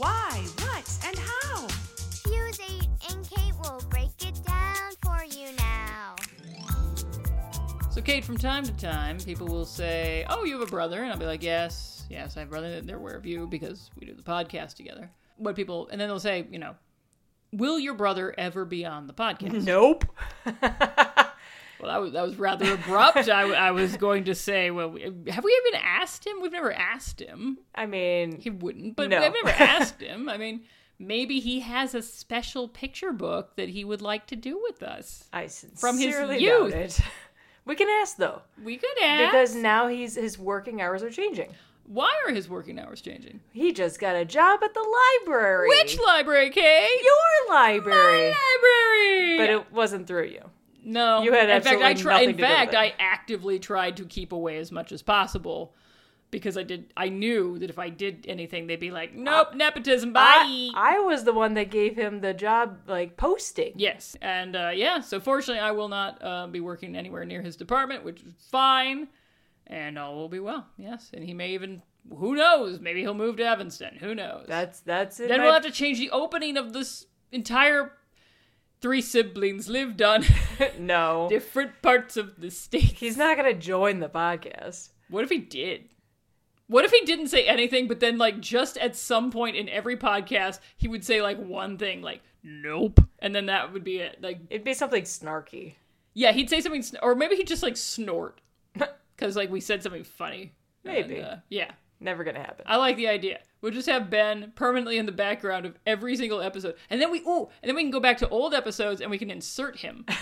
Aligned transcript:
Why, 0.00 0.46
what, 0.60 0.98
and 1.06 1.18
how? 1.18 1.66
Fuse 1.68 2.58
8 2.58 2.88
and 3.10 3.28
Kate 3.28 3.52
will 3.62 3.82
break 3.90 4.08
it 4.26 4.34
down 4.46 4.92
for 5.02 5.22
you 5.26 5.54
now. 5.58 6.14
So, 7.90 8.00
Kate, 8.00 8.24
from 8.24 8.38
time 8.38 8.64
to 8.64 8.72
time, 8.72 9.18
people 9.18 9.46
will 9.46 9.66
say, 9.66 10.24
Oh, 10.30 10.44
you 10.44 10.58
have 10.58 10.66
a 10.66 10.70
brother. 10.70 11.02
And 11.02 11.12
I'll 11.12 11.18
be 11.18 11.26
like, 11.26 11.42
Yes, 11.42 12.06
yes, 12.08 12.38
I 12.38 12.40
have 12.40 12.48
a 12.48 12.50
brother. 12.50 12.80
They're 12.80 12.96
aware 12.96 13.14
of 13.14 13.26
you 13.26 13.46
because 13.46 13.90
we 14.00 14.06
do 14.06 14.14
the 14.14 14.22
podcast 14.22 14.72
together. 14.72 15.10
What 15.36 15.54
people, 15.54 15.88
and 15.92 16.00
then 16.00 16.08
they'll 16.08 16.18
say, 16.18 16.46
You 16.50 16.60
know, 16.60 16.76
will 17.52 17.78
your 17.78 17.92
brother 17.92 18.34
ever 18.38 18.64
be 18.64 18.86
on 18.86 19.06
the 19.06 19.12
podcast? 19.12 19.66
Nope. 19.66 20.06
Well, 21.82 21.90
that 21.92 22.00
was, 22.00 22.12
that 22.12 22.22
was 22.22 22.36
rather 22.36 22.74
abrupt. 22.74 23.28
I, 23.28 23.42
I 23.52 23.70
was 23.70 23.96
going 23.96 24.24
to 24.24 24.34
say, 24.34 24.70
Well, 24.70 24.90
we- 24.90 25.02
have 25.02 25.44
we 25.44 25.62
even 25.66 25.80
asked 25.82 26.26
him? 26.26 26.40
We've 26.42 26.52
never 26.52 26.72
asked 26.72 27.20
him. 27.20 27.58
I 27.74 27.86
mean, 27.86 28.38
He 28.40 28.50
wouldn't, 28.50 28.96
but 28.96 29.10
No. 29.10 29.18
I've 29.18 29.32
never 29.32 29.50
asked 29.62 30.00
him. 30.00 30.28
I 30.28 30.36
mean, 30.36 30.62
maybe 30.98 31.40
he 31.40 31.60
has 31.60 31.94
a 31.94 32.02
special 32.02 32.68
picture 32.68 33.12
book 33.12 33.56
that 33.56 33.70
he 33.70 33.84
would 33.84 34.02
like 34.02 34.26
to 34.28 34.36
do 34.36 34.60
with 34.62 34.82
us. 34.82 35.28
I 35.32 35.46
From 35.48 35.96
his 35.98 36.14
sincerely 36.14 36.38
youth. 36.42 36.72
doubt 36.72 36.80
it. 36.80 37.00
We 37.66 37.76
can 37.76 37.88
ask 38.00 38.16
though, 38.16 38.40
We 38.64 38.78
could 38.78 38.98
ask. 39.02 39.30
because 39.30 39.54
now 39.54 39.86
he's 39.86 40.14
his 40.16 40.38
working 40.38 40.80
hours 40.80 41.02
are 41.02 41.10
changing. 41.10 41.52
Why 41.84 42.10
are 42.26 42.32
his 42.32 42.48
working 42.48 42.78
hours 42.80 43.00
changing? 43.02 43.40
He 43.52 43.72
just 43.72 44.00
got 44.00 44.16
a 44.16 44.24
job 44.24 44.60
at 44.64 44.72
the 44.74 44.80
library. 45.26 45.68
Which 45.68 45.98
library, 46.04 46.50
Kate? 46.50 46.88
Your 47.04 47.54
library. 47.54 48.30
My 48.32 48.34
library. 48.54 49.36
But 49.38 49.50
it 49.50 49.72
wasn't 49.72 50.06
through 50.06 50.28
you. 50.28 50.50
No, 50.84 51.22
you 51.22 51.32
had 51.32 51.50
in 51.50 51.62
fact, 51.62 51.82
I 51.82 51.94
tried. 51.94 52.22
In 52.22 52.30
to 52.30 52.36
do 52.36 52.42
with 52.42 52.50
fact. 52.50 52.74
I 52.74 52.94
actively 52.98 53.58
tried 53.58 53.96
to 53.98 54.04
keep 54.04 54.32
away 54.32 54.58
as 54.58 54.70
much 54.72 54.92
as 54.92 55.02
possible 55.02 55.74
because 56.30 56.56
I 56.56 56.62
did. 56.62 56.92
I 56.96 57.08
knew 57.08 57.58
that 57.58 57.70
if 57.70 57.78
I 57.78 57.88
did 57.88 58.24
anything, 58.28 58.66
they'd 58.66 58.80
be 58.80 58.90
like, 58.90 59.14
"Nope, 59.14 59.54
nepotism, 59.54 60.12
bye." 60.12 60.22
I, 60.22 60.70
I 60.74 60.98
was 61.00 61.24
the 61.24 61.32
one 61.32 61.54
that 61.54 61.70
gave 61.70 61.96
him 61.96 62.20
the 62.20 62.34
job, 62.34 62.78
like 62.86 63.16
posting. 63.16 63.72
yes, 63.76 64.16
and 64.22 64.56
uh, 64.56 64.70
yeah. 64.74 65.00
So 65.00 65.20
fortunately, 65.20 65.60
I 65.60 65.72
will 65.72 65.88
not 65.88 66.22
uh, 66.22 66.46
be 66.46 66.60
working 66.60 66.96
anywhere 66.96 67.24
near 67.24 67.42
his 67.42 67.56
department, 67.56 68.04
which 68.04 68.22
is 68.22 68.34
fine, 68.50 69.08
and 69.66 69.98
all 69.98 70.16
will 70.16 70.28
be 70.28 70.40
well. 70.40 70.66
Yes, 70.76 71.10
and 71.12 71.24
he 71.24 71.34
may 71.34 71.50
even. 71.50 71.82
Who 72.16 72.34
knows? 72.34 72.80
Maybe 72.80 73.02
he'll 73.02 73.12
move 73.14 73.36
to 73.36 73.44
Evanston. 73.44 73.96
Who 74.00 74.14
knows? 74.14 74.46
That's 74.48 74.80
that's 74.80 75.20
it. 75.20 75.28
Then 75.28 75.42
we'll 75.42 75.52
have 75.52 75.64
to 75.64 75.70
change 75.70 75.98
the 75.98 76.10
opening 76.10 76.56
of 76.56 76.72
this 76.72 77.06
entire 77.32 77.92
three 78.80 79.00
siblings 79.00 79.68
lived 79.68 80.02
on 80.02 80.24
no. 80.78 81.26
different 81.28 81.80
parts 81.82 82.16
of 82.16 82.40
the 82.40 82.50
state. 82.50 82.82
He's 82.98 83.16
not 83.16 83.36
gonna 83.36 83.54
join 83.54 84.00
the 84.00 84.08
podcast. 84.08 84.90
What 85.08 85.24
if 85.24 85.30
he 85.30 85.38
did? 85.38 85.84
What 86.68 86.84
if 86.84 86.92
he 86.92 87.04
didn't 87.04 87.28
say 87.28 87.46
anything, 87.46 87.88
but 87.88 87.98
then, 87.98 88.16
like, 88.16 88.38
just 88.40 88.76
at 88.78 88.94
some 88.94 89.32
point 89.32 89.56
in 89.56 89.68
every 89.68 89.96
podcast, 89.96 90.60
he 90.76 90.86
would 90.86 91.04
say, 91.04 91.20
like, 91.20 91.36
one 91.36 91.76
thing, 91.78 92.00
like, 92.00 92.22
nope. 92.44 93.00
And 93.18 93.34
then 93.34 93.46
that 93.46 93.72
would 93.72 93.82
be 93.82 93.98
it. 93.98 94.22
Like, 94.22 94.38
It'd 94.50 94.62
be 94.64 94.72
something 94.74 95.02
snarky. 95.02 95.74
yeah, 96.14 96.30
he'd 96.30 96.48
say 96.48 96.60
something, 96.60 96.82
sn- 96.82 96.98
or 97.02 97.16
maybe 97.16 97.34
he'd 97.34 97.48
just, 97.48 97.64
like, 97.64 97.76
snort. 97.76 98.40
Because, 99.16 99.36
like, 99.36 99.50
we 99.50 99.60
said 99.60 99.82
something 99.82 100.04
funny. 100.04 100.54
Maybe. 100.84 101.16
And, 101.16 101.26
uh, 101.26 101.36
yeah. 101.50 101.72
Never 102.00 102.24
gonna 102.24 102.38
happen. 102.40 102.64
I 102.66 102.76
like 102.76 102.96
the 102.96 103.08
idea. 103.08 103.40
We'll 103.60 103.72
just 103.72 103.88
have 103.88 104.08
Ben 104.08 104.52
permanently 104.56 104.96
in 104.96 105.04
the 105.06 105.12
background 105.12 105.66
of 105.66 105.78
every 105.86 106.16
single 106.16 106.40
episode, 106.40 106.76
and 106.88 107.00
then 107.00 107.10
we 107.10 107.20
ooh, 107.20 107.48
and 107.62 107.68
then 107.68 107.76
we 107.76 107.82
can 107.82 107.90
go 107.90 108.00
back 108.00 108.16
to 108.18 108.28
old 108.30 108.54
episodes 108.54 109.00
and 109.02 109.10
we 109.10 109.18
can 109.18 109.30
insert 109.30 109.76
him. 109.78 110.06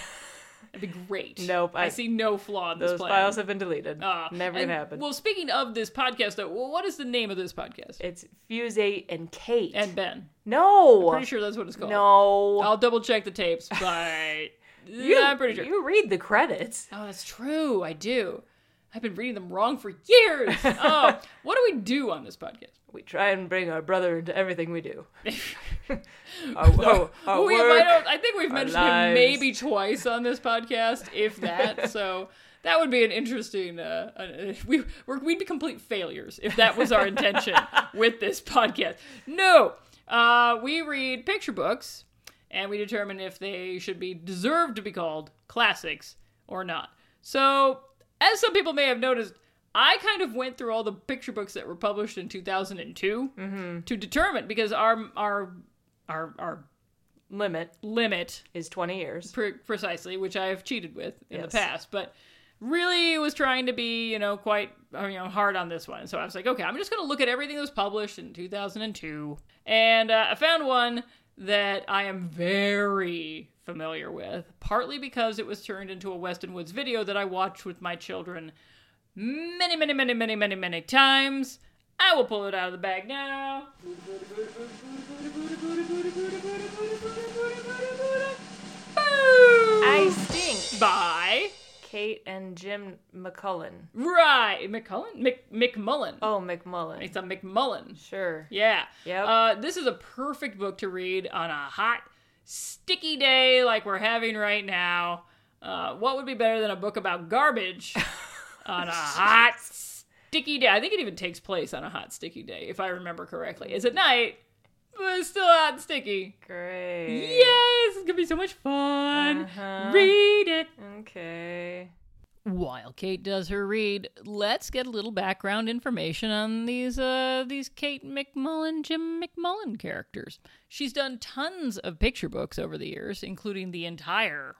That'd 0.72 0.80
be 0.92 0.98
great. 1.06 1.40
Nope, 1.46 1.70
I, 1.74 1.84
I- 1.84 1.88
see 1.88 2.08
no 2.08 2.36
flaw 2.36 2.72
in 2.72 2.78
this 2.78 2.90
Those 2.90 3.00
plan. 3.00 3.10
files 3.10 3.36
have 3.36 3.46
been 3.46 3.56
deleted. 3.58 4.02
Uh, 4.02 4.28
Never 4.32 4.58
and- 4.58 4.66
gonna 4.68 4.78
happen. 4.78 4.98
Well, 5.00 5.12
speaking 5.12 5.50
of 5.50 5.72
this 5.74 5.88
podcast, 5.88 6.34
though, 6.34 6.48
well, 6.48 6.70
what 6.70 6.84
is 6.84 6.96
the 6.96 7.04
name 7.06 7.30
of 7.30 7.36
this 7.36 7.52
podcast? 7.52 8.00
it's 8.00 8.24
Fuse 8.48 8.76
Eight 8.76 9.06
and 9.08 9.30
Kate. 9.30 9.72
and 9.74 9.94
Ben. 9.94 10.28
no, 10.44 11.10
Pretty 11.10 11.26
sure 11.26 11.40
that's 11.40 11.56
what 11.56 11.68
it's 11.68 11.76
called. 11.76 11.90
no. 11.90 12.58
I'll 12.60 12.76
double 12.76 13.00
check 13.00 13.24
the 13.24 13.30
tapes, 13.30 13.68
but 13.68 13.80
yeah, 14.86 15.28
I'm 15.30 15.38
pretty 15.38 15.54
sure. 15.54 15.64
You 15.64 15.84
read 15.84 16.10
the 16.10 16.18
credits. 16.18 16.88
Oh, 16.92 17.06
that's 17.06 17.24
true. 17.24 17.82
I 17.82 17.92
do. 17.94 18.42
I've 18.94 19.02
been 19.02 19.14
reading 19.14 19.34
them 19.34 19.50
wrong 19.50 19.76
for 19.76 19.90
years. 19.90 20.56
oh, 20.64 21.18
what 21.42 21.56
do 21.56 21.74
we 21.74 21.80
do 21.80 22.10
on 22.10 22.24
this 22.24 22.36
podcast? 22.36 22.72
We 22.90 23.02
try 23.02 23.30
and 23.30 23.48
bring 23.48 23.70
our 23.70 23.82
brother 23.82 24.18
into 24.18 24.34
everything 24.34 24.72
we 24.72 24.80
do. 24.80 25.04
our, 26.56 26.84
our, 26.84 27.10
our 27.26 27.44
we 27.44 27.54
have, 27.54 28.06
I, 28.06 28.14
I 28.14 28.16
think 28.16 28.38
we've 28.38 28.50
mentioned 28.50 28.82
him 28.82 29.14
maybe 29.14 29.52
twice 29.52 30.06
on 30.06 30.22
this 30.22 30.40
podcast, 30.40 31.06
if 31.12 31.36
that. 31.36 31.90
so 31.90 32.30
that 32.62 32.80
would 32.80 32.90
be 32.90 33.04
an 33.04 33.10
interesting. 33.10 33.78
Uh, 33.78 34.10
uh, 34.16 34.54
we 34.66 34.84
we're, 35.06 35.18
we'd 35.18 35.38
be 35.38 35.44
complete 35.44 35.80
failures 35.80 36.40
if 36.42 36.56
that 36.56 36.76
was 36.76 36.90
our 36.90 37.06
intention 37.06 37.54
with 37.94 38.20
this 38.20 38.40
podcast. 38.40 38.96
No, 39.26 39.74
uh, 40.08 40.58
we 40.62 40.80
read 40.80 41.26
picture 41.26 41.52
books 41.52 42.04
and 42.50 42.70
we 42.70 42.78
determine 42.78 43.20
if 43.20 43.38
they 43.38 43.78
should 43.78 44.00
be 44.00 44.14
deserved 44.14 44.76
to 44.76 44.82
be 44.82 44.92
called 44.92 45.30
classics 45.46 46.16
or 46.46 46.64
not. 46.64 46.90
So, 47.20 47.80
as 48.20 48.40
some 48.40 48.52
people 48.52 48.72
may 48.72 48.84
have 48.86 48.98
noticed. 48.98 49.34
I 49.74 49.98
kind 49.98 50.22
of 50.22 50.34
went 50.34 50.56
through 50.56 50.72
all 50.72 50.82
the 50.82 50.92
picture 50.92 51.30
books 51.30 51.52
that 51.54 51.66
were 51.68 51.76
published 51.76 52.18
in 52.18 52.28
2002 52.28 53.82
to 53.86 53.96
determine 53.96 54.46
because 54.48 54.72
our 54.72 55.10
our 55.16 55.52
our 56.08 56.34
our 56.38 56.64
limit 57.30 57.74
limit 57.82 58.42
is 58.54 58.68
20 58.70 58.98
years. 58.98 59.30
pre- 59.32 59.52
precisely, 59.52 60.16
which 60.16 60.36
I 60.36 60.46
have 60.46 60.64
cheated 60.64 60.94
with 60.94 61.14
in 61.30 61.40
Yes. 61.40 61.52
the 61.52 61.58
past, 61.58 61.90
but 61.90 62.14
really 62.60 63.18
was 63.18 63.34
trying 63.34 63.66
to 63.66 63.72
be, 63.72 64.10
you 64.10 64.18
know, 64.18 64.36
quite 64.36 64.72
uh, 64.96 65.06
you 65.06 65.18
know 65.18 65.28
hard 65.28 65.54
on 65.54 65.68
this 65.68 65.86
one. 65.86 66.06
So 66.06 66.18
I 66.18 66.24
was 66.24 66.34
like, 66.34 66.46
okay, 66.46 66.62
I'm 66.62 66.76
just 66.76 66.90
going 66.90 67.02
to 67.02 67.06
look 67.06 67.20
at 67.20 67.28
everything 67.28 67.54
that 67.56 67.60
was 67.62 67.70
published 67.70 68.18
in 68.18 68.32
2002, 68.32 69.36
and 69.66 70.10
uh, 70.10 70.28
I 70.30 70.34
found 70.34 70.66
one 70.66 71.04
that 71.38 71.84
I 71.88 72.04
am 72.04 72.28
very 72.28 73.50
familiar 73.64 74.10
with, 74.10 74.52
partly 74.60 74.98
because 74.98 75.38
it 75.38 75.46
was 75.46 75.64
turned 75.64 75.90
into 75.90 76.10
a 76.10 76.16
Weston 76.16 76.52
Woods 76.52 76.72
video 76.72 77.04
that 77.04 77.16
I 77.16 77.24
watched 77.24 77.64
with 77.64 77.80
my 77.80 77.96
children 77.96 78.52
many, 79.14 79.76
many, 79.76 79.92
many, 79.92 80.14
many, 80.14 80.36
many, 80.36 80.54
many 80.54 80.80
times. 80.80 81.60
I 82.00 82.14
will 82.14 82.24
pull 82.24 82.46
it 82.46 82.54
out 82.54 82.66
of 82.66 82.72
the 82.72 82.78
bag 82.78 83.08
now. 83.08 83.68
I 88.96 90.10
stink. 90.10 90.80
By 90.80 91.50
Kate 91.88 92.22
and 92.26 92.54
Jim 92.54 92.96
McCullen. 93.16 93.72
right 93.94 94.70
McCullen 94.70 95.16
Mc, 95.16 95.50
McMullen. 95.50 96.16
Oh, 96.20 96.38
McMullen. 96.38 97.02
It's 97.02 97.16
a 97.16 97.22
McMullen. 97.22 97.98
Sure. 97.98 98.46
Yeah. 98.50 98.84
Yep. 99.06 99.24
Uh, 99.26 99.54
this 99.54 99.78
is 99.78 99.86
a 99.86 99.92
perfect 99.92 100.58
book 100.58 100.76
to 100.78 100.88
read 100.90 101.28
on 101.28 101.48
a 101.48 101.54
hot, 101.54 102.02
sticky 102.44 103.16
day 103.16 103.64
like 103.64 103.86
we're 103.86 103.96
having 103.96 104.36
right 104.36 104.66
now. 104.66 105.24
Uh, 105.62 105.94
what 105.94 106.16
would 106.16 106.26
be 106.26 106.34
better 106.34 106.60
than 106.60 106.70
a 106.70 106.76
book 106.76 106.98
about 106.98 107.30
garbage 107.30 107.94
on 108.66 108.86
a 108.86 108.92
hot, 108.92 109.54
sticky 109.58 110.58
day? 110.58 110.68
I 110.68 110.80
think 110.80 110.92
it 110.92 111.00
even 111.00 111.16
takes 111.16 111.40
place 111.40 111.72
on 111.72 111.84
a 111.84 111.88
hot, 111.88 112.12
sticky 112.12 112.42
day, 112.42 112.66
if 112.68 112.80
I 112.80 112.88
remember 112.88 113.24
correctly. 113.24 113.72
It's 113.72 113.86
at 113.86 113.94
night, 113.94 114.36
but 114.96 115.18
it's 115.18 115.28
still 115.28 115.46
hot 115.46 115.74
and 115.74 115.82
sticky. 115.82 116.36
Great. 116.46 117.08
Yay! 117.08 117.88
This 117.88 117.96
is 117.96 118.04
gonna 118.04 118.14
be 118.14 118.26
so 118.26 118.36
much 118.36 118.52
fun. 118.54 119.42
Uh-huh. 119.42 119.90
Read 119.92 120.48
it. 120.48 120.68
Okay. 121.00 121.90
While 122.44 122.92
Kate 122.94 123.22
does 123.22 123.48
her 123.48 123.66
read, 123.66 124.08
let's 124.24 124.70
get 124.70 124.86
a 124.86 124.90
little 124.90 125.10
background 125.10 125.68
information 125.68 126.30
on 126.30 126.64
these 126.66 126.98
uh 126.98 127.44
these 127.46 127.68
Kate 127.68 128.04
McMullen, 128.04 128.82
Jim 128.82 129.22
McMullen 129.22 129.78
characters. 129.78 130.38
She's 130.68 130.92
done 130.92 131.18
tons 131.18 131.78
of 131.78 131.98
picture 131.98 132.28
books 132.28 132.58
over 132.58 132.78
the 132.78 132.88
years, 132.88 133.22
including 133.22 133.70
the 133.70 133.84
entire 133.84 134.56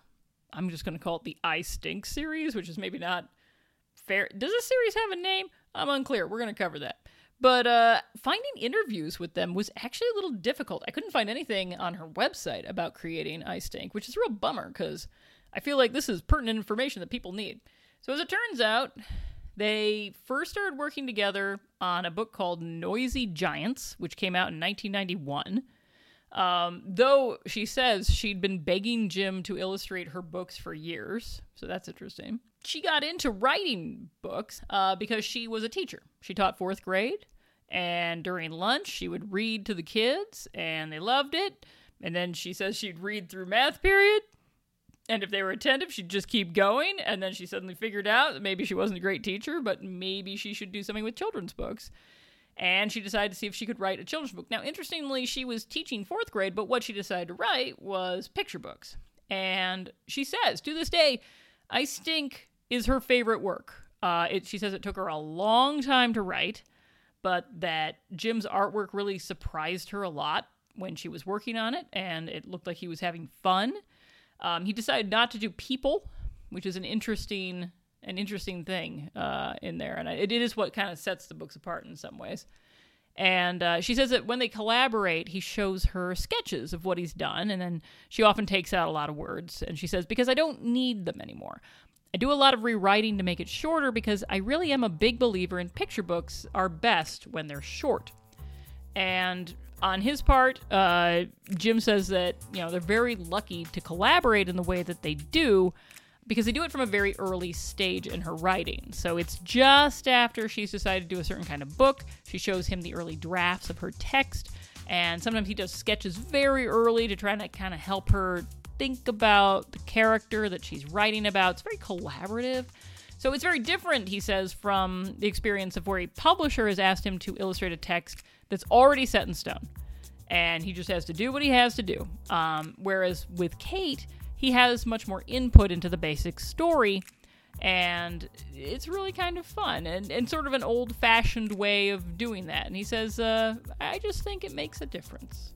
I'm 0.53 0.71
just 0.71 0.85
gonna 0.85 0.99
call 0.99 1.17
it 1.17 1.25
the 1.25 1.37
I 1.45 1.63
Stink 1.63 2.05
series, 2.07 2.55
which 2.55 2.69
is 2.69 2.79
maybe 2.79 2.99
not 2.99 3.29
fair. 4.07 4.29
Does 4.37 4.51
this 4.51 4.67
series 4.67 4.95
have 4.95 5.11
a 5.13 5.23
name? 5.23 5.47
I'm 5.75 5.89
unclear. 5.89 6.27
We're 6.27 6.39
gonna 6.39 6.55
cover 6.55 6.79
that. 6.81 6.99
But 7.41 7.67
uh, 7.67 8.01
finding 8.17 8.51
interviews 8.57 9.21
with 9.21 9.35
them 9.35 9.55
was 9.55 9.71
actually 9.77 10.09
a 10.13 10.17
little 10.17 10.33
difficult. 10.33 10.83
I 10.89 10.91
couldn't 10.91 11.13
find 11.13 11.31
anything 11.31 11.75
on 11.77 11.95
her 11.95 12.09
website 12.09 12.69
about 12.69 12.95
creating 12.95 13.45
I 13.45 13.61
Stink, 13.61 13.95
which 13.95 14.09
is 14.09 14.17
a 14.17 14.21
real 14.21 14.37
bummer 14.37 14.69
because 14.69 15.07
I 15.55 15.61
feel 15.61 15.77
like 15.77 15.93
this 15.93 16.09
is 16.09 16.21
pertinent 16.21 16.57
information 16.57 17.01
that 17.01 17.11
people 17.11 17.33
need. 17.33 17.61
So, 18.01 18.13
as 18.13 18.21
it 18.21 18.29
turns 18.29 18.61
out, 18.61 18.93
they 19.57 20.13
first 20.25 20.51
started 20.51 20.79
working 20.79 21.07
together 21.07 21.61
on 21.81 22.05
a 22.05 22.11
book 22.11 22.33
called 22.33 22.63
Noisy 22.63 23.27
Giants, 23.27 23.95
which 23.99 24.17
came 24.17 24.35
out 24.35 24.53
in 24.53 24.61
1991. 24.61 25.63
Um, 26.33 26.83
though 26.87 27.39
she 27.47 27.65
says 27.65 28.11
she'd 28.11 28.41
been 28.41 28.59
begging 28.59 29.09
Jim 29.09 29.43
to 29.45 29.59
illustrate 29.59 30.09
her 30.09 30.23
books 30.23 30.57
for 30.57 30.75
years, 30.75 31.41
so 31.55 31.67
that's 31.67 31.89
interesting. 31.89 32.41
She 32.65 32.83
got 32.83 33.03
into 33.03 33.31
writing 33.31 34.11
books 34.21 34.61
uh, 34.69 34.97
because 34.97 35.25
she 35.25 35.49
was 35.49 35.65
a 35.65 35.69
teacher. 35.69 36.03
She 36.21 36.35
taught 36.35 36.59
fourth 36.59 36.83
grade, 36.83 37.27
and 37.69 38.23
during 38.23 38.51
lunch, 38.51 38.89
she 38.89 39.09
would 39.09 39.33
read 39.33 39.65
to 39.67 39.75
the 39.75 39.83
kids, 39.83 40.47
and 40.53 40.93
they 40.93 40.99
loved 40.99 41.35
it. 41.35 41.65
And 42.01 42.15
then 42.15 42.33
she 42.33 42.53
says 42.53 42.77
she'd 42.77 43.01
read 43.01 43.29
through 43.29 43.47
math 43.47 43.83
period, 43.83 44.23
and 45.09 45.23
if 45.23 45.31
they 45.31 45.43
were 45.43 45.51
attentive, 45.51 45.93
she'd 45.93 46.11
just 46.11 46.29
keep 46.29 46.53
going. 46.53 47.01
And 47.01 47.23
then 47.23 47.33
she 47.33 47.47
suddenly 47.47 47.75
figured 47.75 48.07
out 48.07 48.35
that 48.35 48.43
maybe 48.43 48.65
she 48.65 48.75
wasn't 48.75 48.99
a 48.99 49.03
great 49.03 49.25
teacher, 49.25 49.61
but 49.61 49.83
maybe 49.83 50.37
she 50.37 50.53
should 50.53 50.71
do 50.71 50.83
something 50.83 51.05
with 51.05 51.17
children's 51.17 51.55
books. 51.55 51.91
And 52.59 52.91
she 52.91 53.01
decided 53.01 53.31
to 53.33 53.39
see 53.39 53.47
if 53.47 53.55
she 53.55 53.67
could 53.67 53.79
write 53.79 54.01
a 54.01 54.05
children's 54.05 54.33
book. 54.33 54.51
Now, 54.51 54.63
interestingly, 54.63 55.27
she 55.27 55.45
was 55.45 55.65
teaching 55.65 56.05
fourth 56.05 56.33
grade, 56.33 56.57
but 56.57 56.67
what 56.67 56.83
she 56.83 56.93
decided 56.93 57.29
to 57.29 57.35
write 57.35 57.81
was 57.81 58.27
picture 58.27 58.59
books. 58.59 58.97
And 59.31 59.93
she 60.09 60.25
says, 60.25 60.61
to 60.63 60.75
this 60.75 60.91
day, 60.91 61.21
I 61.71 61.85
Stink 61.85 62.49
is 62.69 62.87
her 62.87 63.01
favorite 63.01 63.43
work. 63.43 63.75
Uh, 64.03 64.27
it, 64.31 64.47
she 64.47 64.59
says 64.59 64.75
it 64.75 64.83
took 64.83 64.97
her 64.97 65.07
a 65.07 65.17
long 65.17 65.83
time 65.83 66.13
to 66.15 66.23
write, 66.23 66.65
but 67.23 67.47
that 67.61 67.97
Jim's 68.17 68.47
artwork 68.47 68.89
really 68.93 69.19
surprised 69.19 69.91
her 69.91 70.03
a 70.03 70.09
lot 70.09 70.49
when 70.77 70.97
she 70.97 71.09
was 71.09 71.27
working 71.27 71.57
on 71.57 71.75
it, 71.75 71.87
and 71.93 72.29
it 72.29 72.49
looked 72.49 72.67
like 72.67 72.77
he 72.77 72.89
was 72.89 73.01
having 73.01 73.29
fun. 73.43 73.73
Um, 74.41 74.65
he 74.65 74.73
decided 74.73 75.11
not 75.11 75.31
to 75.33 75.39
do 75.39 75.51
people, 75.51 76.09
which 76.51 76.67
is 76.67 76.77
an 76.77 76.85
interesting 76.85 77.71
an 78.03 78.19
interesting 78.19 78.65
thing 78.65 79.11
uh, 79.17 79.55
in 79.63 79.79
there, 79.79 79.97
and 79.97 80.09
it, 80.09 80.33
it 80.33 80.43
is 80.43 80.57
what 80.57 80.73
kind 80.73 80.91
of 80.91 80.99
sets 80.99 81.27
the 81.27 81.35
books 81.35 81.57
apart 81.57 81.85
in 81.85 81.97
some 81.97 82.19
ways. 82.19 82.47
And 83.17 83.65
uh, 83.65 83.81
she 83.81 83.97
says 83.97 84.11
that 84.11 84.27
when 84.27 84.39
they 84.39 84.47
collaborate, 84.47 85.29
he 85.29 85.41
shows 85.41 85.87
her 85.87 86.15
sketches 86.15 86.73
of 86.73 86.85
what 86.85 86.99
he's 86.99 87.13
done, 87.13 87.51
and 87.51 87.61
then 87.61 87.83
she 88.09 88.23
often 88.23 88.47
takes 88.47 88.73
out 88.73 88.87
a 88.87 88.93
lot 88.93 89.11
of 89.11 89.17
words. 89.17 89.63
And 89.63 89.77
she 89.77 89.89
says, 89.89 90.07
Because 90.07 90.29
I 90.29 90.35
don't 90.35 90.63
need 90.63 91.05
them 91.05 91.21
anymore. 91.21 91.61
I 92.15 92.19
do 92.19 92.31
a 92.31 92.35
lot 92.35 92.55
of 92.55 92.63
rewriting 92.63 93.19
to 93.19 93.25
make 93.25 93.41
it 93.41 93.49
shorter 93.49 93.93
because 93.93 94.25
I 94.31 94.37
really 94.37 94.73
am 94.73 94.83
a 94.83 94.89
big 94.89 95.19
believer 95.19 95.59
in 95.59 95.69
picture 95.69 96.03
books 96.03 96.47
are 96.55 96.69
best 96.69 97.27
when 97.27 97.49
they're 97.49 97.61
short. 97.61 98.13
And 98.97 99.53
on 99.83 100.01
his 100.01 100.23
part, 100.23 100.61
uh, 100.71 101.25
Jim 101.57 101.81
says 101.81 102.09
that 102.09 102.37
you 102.53 102.61
know 102.61 102.71
they're 102.71 102.81
very 102.81 103.17
lucky 103.17 103.65
to 103.65 103.81
collaborate 103.81 104.49
in 104.49 104.57
the 104.57 104.63
way 104.63 104.83
that 104.83 105.03
they 105.03 105.15
do 105.15 105.75
because 106.29 106.47
they 106.47 106.53
do 106.53 106.63
it 106.63 106.71
from 106.71 106.83
a 106.83 106.87
very 106.87 107.17
early 107.19 107.53
stage 107.53 108.07
in 108.07 108.21
her 108.21 108.35
writing. 108.35 108.91
So 108.93 109.17
it's 109.17 109.39
just 109.39 110.07
after 110.07 110.49
she's 110.49 110.71
decided 110.71 111.09
to 111.09 111.15
do 111.15 111.21
a 111.21 111.25
certain 111.25 111.45
kind 111.45 111.63
of 111.63 111.77
book. 111.77 112.05
She 112.27 112.39
shows 112.39 112.67
him 112.67 112.83
the 112.83 112.95
early 112.95 113.17
drafts 113.17 113.71
of 113.71 113.79
her 113.79 113.91
text, 113.99 114.51
and 114.87 115.21
sometimes 115.23 115.49
he 115.49 115.55
does 115.55 115.73
sketches 115.73 116.17
very 116.17 116.69
early 116.69 117.09
to 117.09 117.17
try 117.17 117.35
to 117.35 117.49
kind 117.49 117.75
of 117.75 117.81
help 117.81 118.11
her 118.11 118.45
think 118.79 119.09
about 119.09 119.73
the 119.73 119.79
character 119.81 120.49
that 120.49 120.65
she's 120.65 120.87
writing 120.87 121.27
about. 121.27 121.55
It's 121.55 121.63
very 121.63 121.79
collaborative. 121.79 122.67
So 123.19 123.33
it's 123.33 123.43
very 123.43 123.59
different, 123.59 124.09
he 124.09 124.21
says, 124.21 124.53
from 124.53 125.17
the 125.19 125.27
experience 125.27 125.77
of 125.77 125.89
where 125.89 125.99
a 125.99 126.07
publisher 126.07 126.69
has 126.69 126.79
asked 126.79 127.05
him 127.05 127.19
to 127.21 127.37
illustrate 127.41 127.73
a 127.73 127.77
text 127.77 128.23
that's 128.49 128.65
already 128.71 129.07
set 129.07 129.27
in 129.27 129.35
stone. 129.35 129.69
And 130.29 130.63
he 130.63 130.73
just 130.73 130.89
has 130.91 131.05
to 131.07 131.13
do 131.13 131.33
what 131.33 131.43
he 131.43 131.49
has 131.49 131.75
to 131.77 131.83
do. 131.83 132.07
Um, 132.31 132.75
whereas 132.79 133.27
with 133.35 133.59
Kate, 133.59 134.07
he 134.39 134.53
has 134.53 134.87
much 134.87 135.07
more 135.07 135.23
input 135.27 135.71
into 135.71 135.89
the 135.91 135.97
basic 135.99 136.41
story. 136.41 137.03
And 137.61 138.29
it's 138.55 138.87
really 138.87 139.11
kind 139.11 139.37
of 139.37 139.45
fun 139.45 139.85
and, 139.87 140.13
and 140.13 140.31
sort 140.31 140.47
of 140.47 140.53
an 140.53 140.63
old 140.63 140.95
fashioned 140.95 141.51
way 141.53 141.89
of 141.89 142.17
doing 142.17 142.47
that. 142.47 142.67
And 142.69 142.77
he 142.77 142.85
says, 142.85 143.19
uh, 143.19 143.57
I 143.81 143.99
just 143.99 144.23
think 144.23 144.45
it 144.45 144.55
makes 144.55 144.81
a 144.81 144.87
difference. 144.87 145.53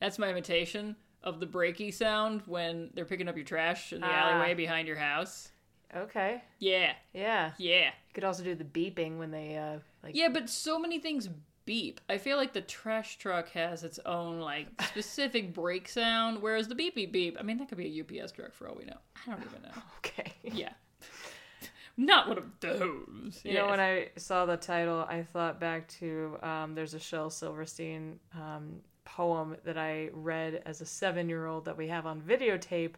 That's 0.00 0.18
my 0.18 0.30
imitation 0.30 0.96
of 1.22 1.40
the 1.40 1.46
breaky 1.46 1.92
sound 1.92 2.42
when 2.46 2.88
they're 2.94 3.04
picking 3.04 3.28
up 3.28 3.36
your 3.36 3.44
trash 3.44 3.92
in 3.92 4.00
the 4.00 4.06
Ah. 4.06 4.30
alleyway 4.30 4.54
behind 4.54 4.88
your 4.88 4.96
house. 4.96 5.50
Okay. 5.94 6.42
Yeah, 6.58 6.92
Yeah. 7.12 7.52
yeah. 7.58 7.86
You 7.88 8.14
could 8.14 8.24
also 8.24 8.42
do 8.42 8.54
the 8.54 8.64
beeping 8.64 9.18
when 9.18 9.30
they 9.30 9.58
uh 9.58 9.80
like 10.02 10.14
Yeah, 10.16 10.28
but 10.28 10.48
so 10.48 10.78
many 10.78 10.98
things 11.00 11.28
beep. 11.70 12.00
I 12.08 12.18
feel 12.18 12.36
like 12.36 12.52
the 12.52 12.62
trash 12.62 13.16
truck 13.18 13.48
has 13.50 13.84
its 13.84 14.00
own 14.04 14.40
like 14.40 14.66
specific 14.88 15.54
brake 15.54 15.88
sound, 15.88 16.42
whereas 16.42 16.66
the 16.66 16.74
beep 16.74 16.96
beep 16.96 17.12
beep. 17.12 17.36
I 17.38 17.44
mean, 17.44 17.58
that 17.58 17.68
could 17.68 17.78
be 17.78 17.86
a 17.86 18.20
UPS 18.22 18.32
truck 18.32 18.52
for 18.52 18.66
all 18.66 18.74
we 18.74 18.86
know. 18.86 18.96
I 19.24 19.30
don't 19.30 19.44
even 19.48 19.62
know. 19.62 19.68
Okay. 19.98 20.32
Yeah, 20.42 20.72
not 21.96 22.26
one 22.26 22.38
of 22.38 22.44
those. 22.58 23.40
You 23.44 23.54
know, 23.54 23.68
when 23.68 23.78
I 23.78 24.08
saw 24.16 24.44
the 24.44 24.56
title, 24.56 25.06
I 25.08 25.22
thought 25.22 25.60
back 25.60 25.86
to 26.00 26.36
um, 26.42 26.74
there's 26.74 26.94
a 26.94 26.98
Shel 26.98 27.30
Silverstein 27.30 28.18
um, 28.34 28.80
poem 29.04 29.56
that 29.62 29.78
I 29.78 30.08
read 30.12 30.62
as 30.66 30.80
a 30.80 30.86
seven 30.86 31.28
year 31.28 31.46
old 31.46 31.64
that 31.66 31.76
we 31.76 31.86
have 31.86 32.06
on 32.06 32.20
videotape 32.22 32.94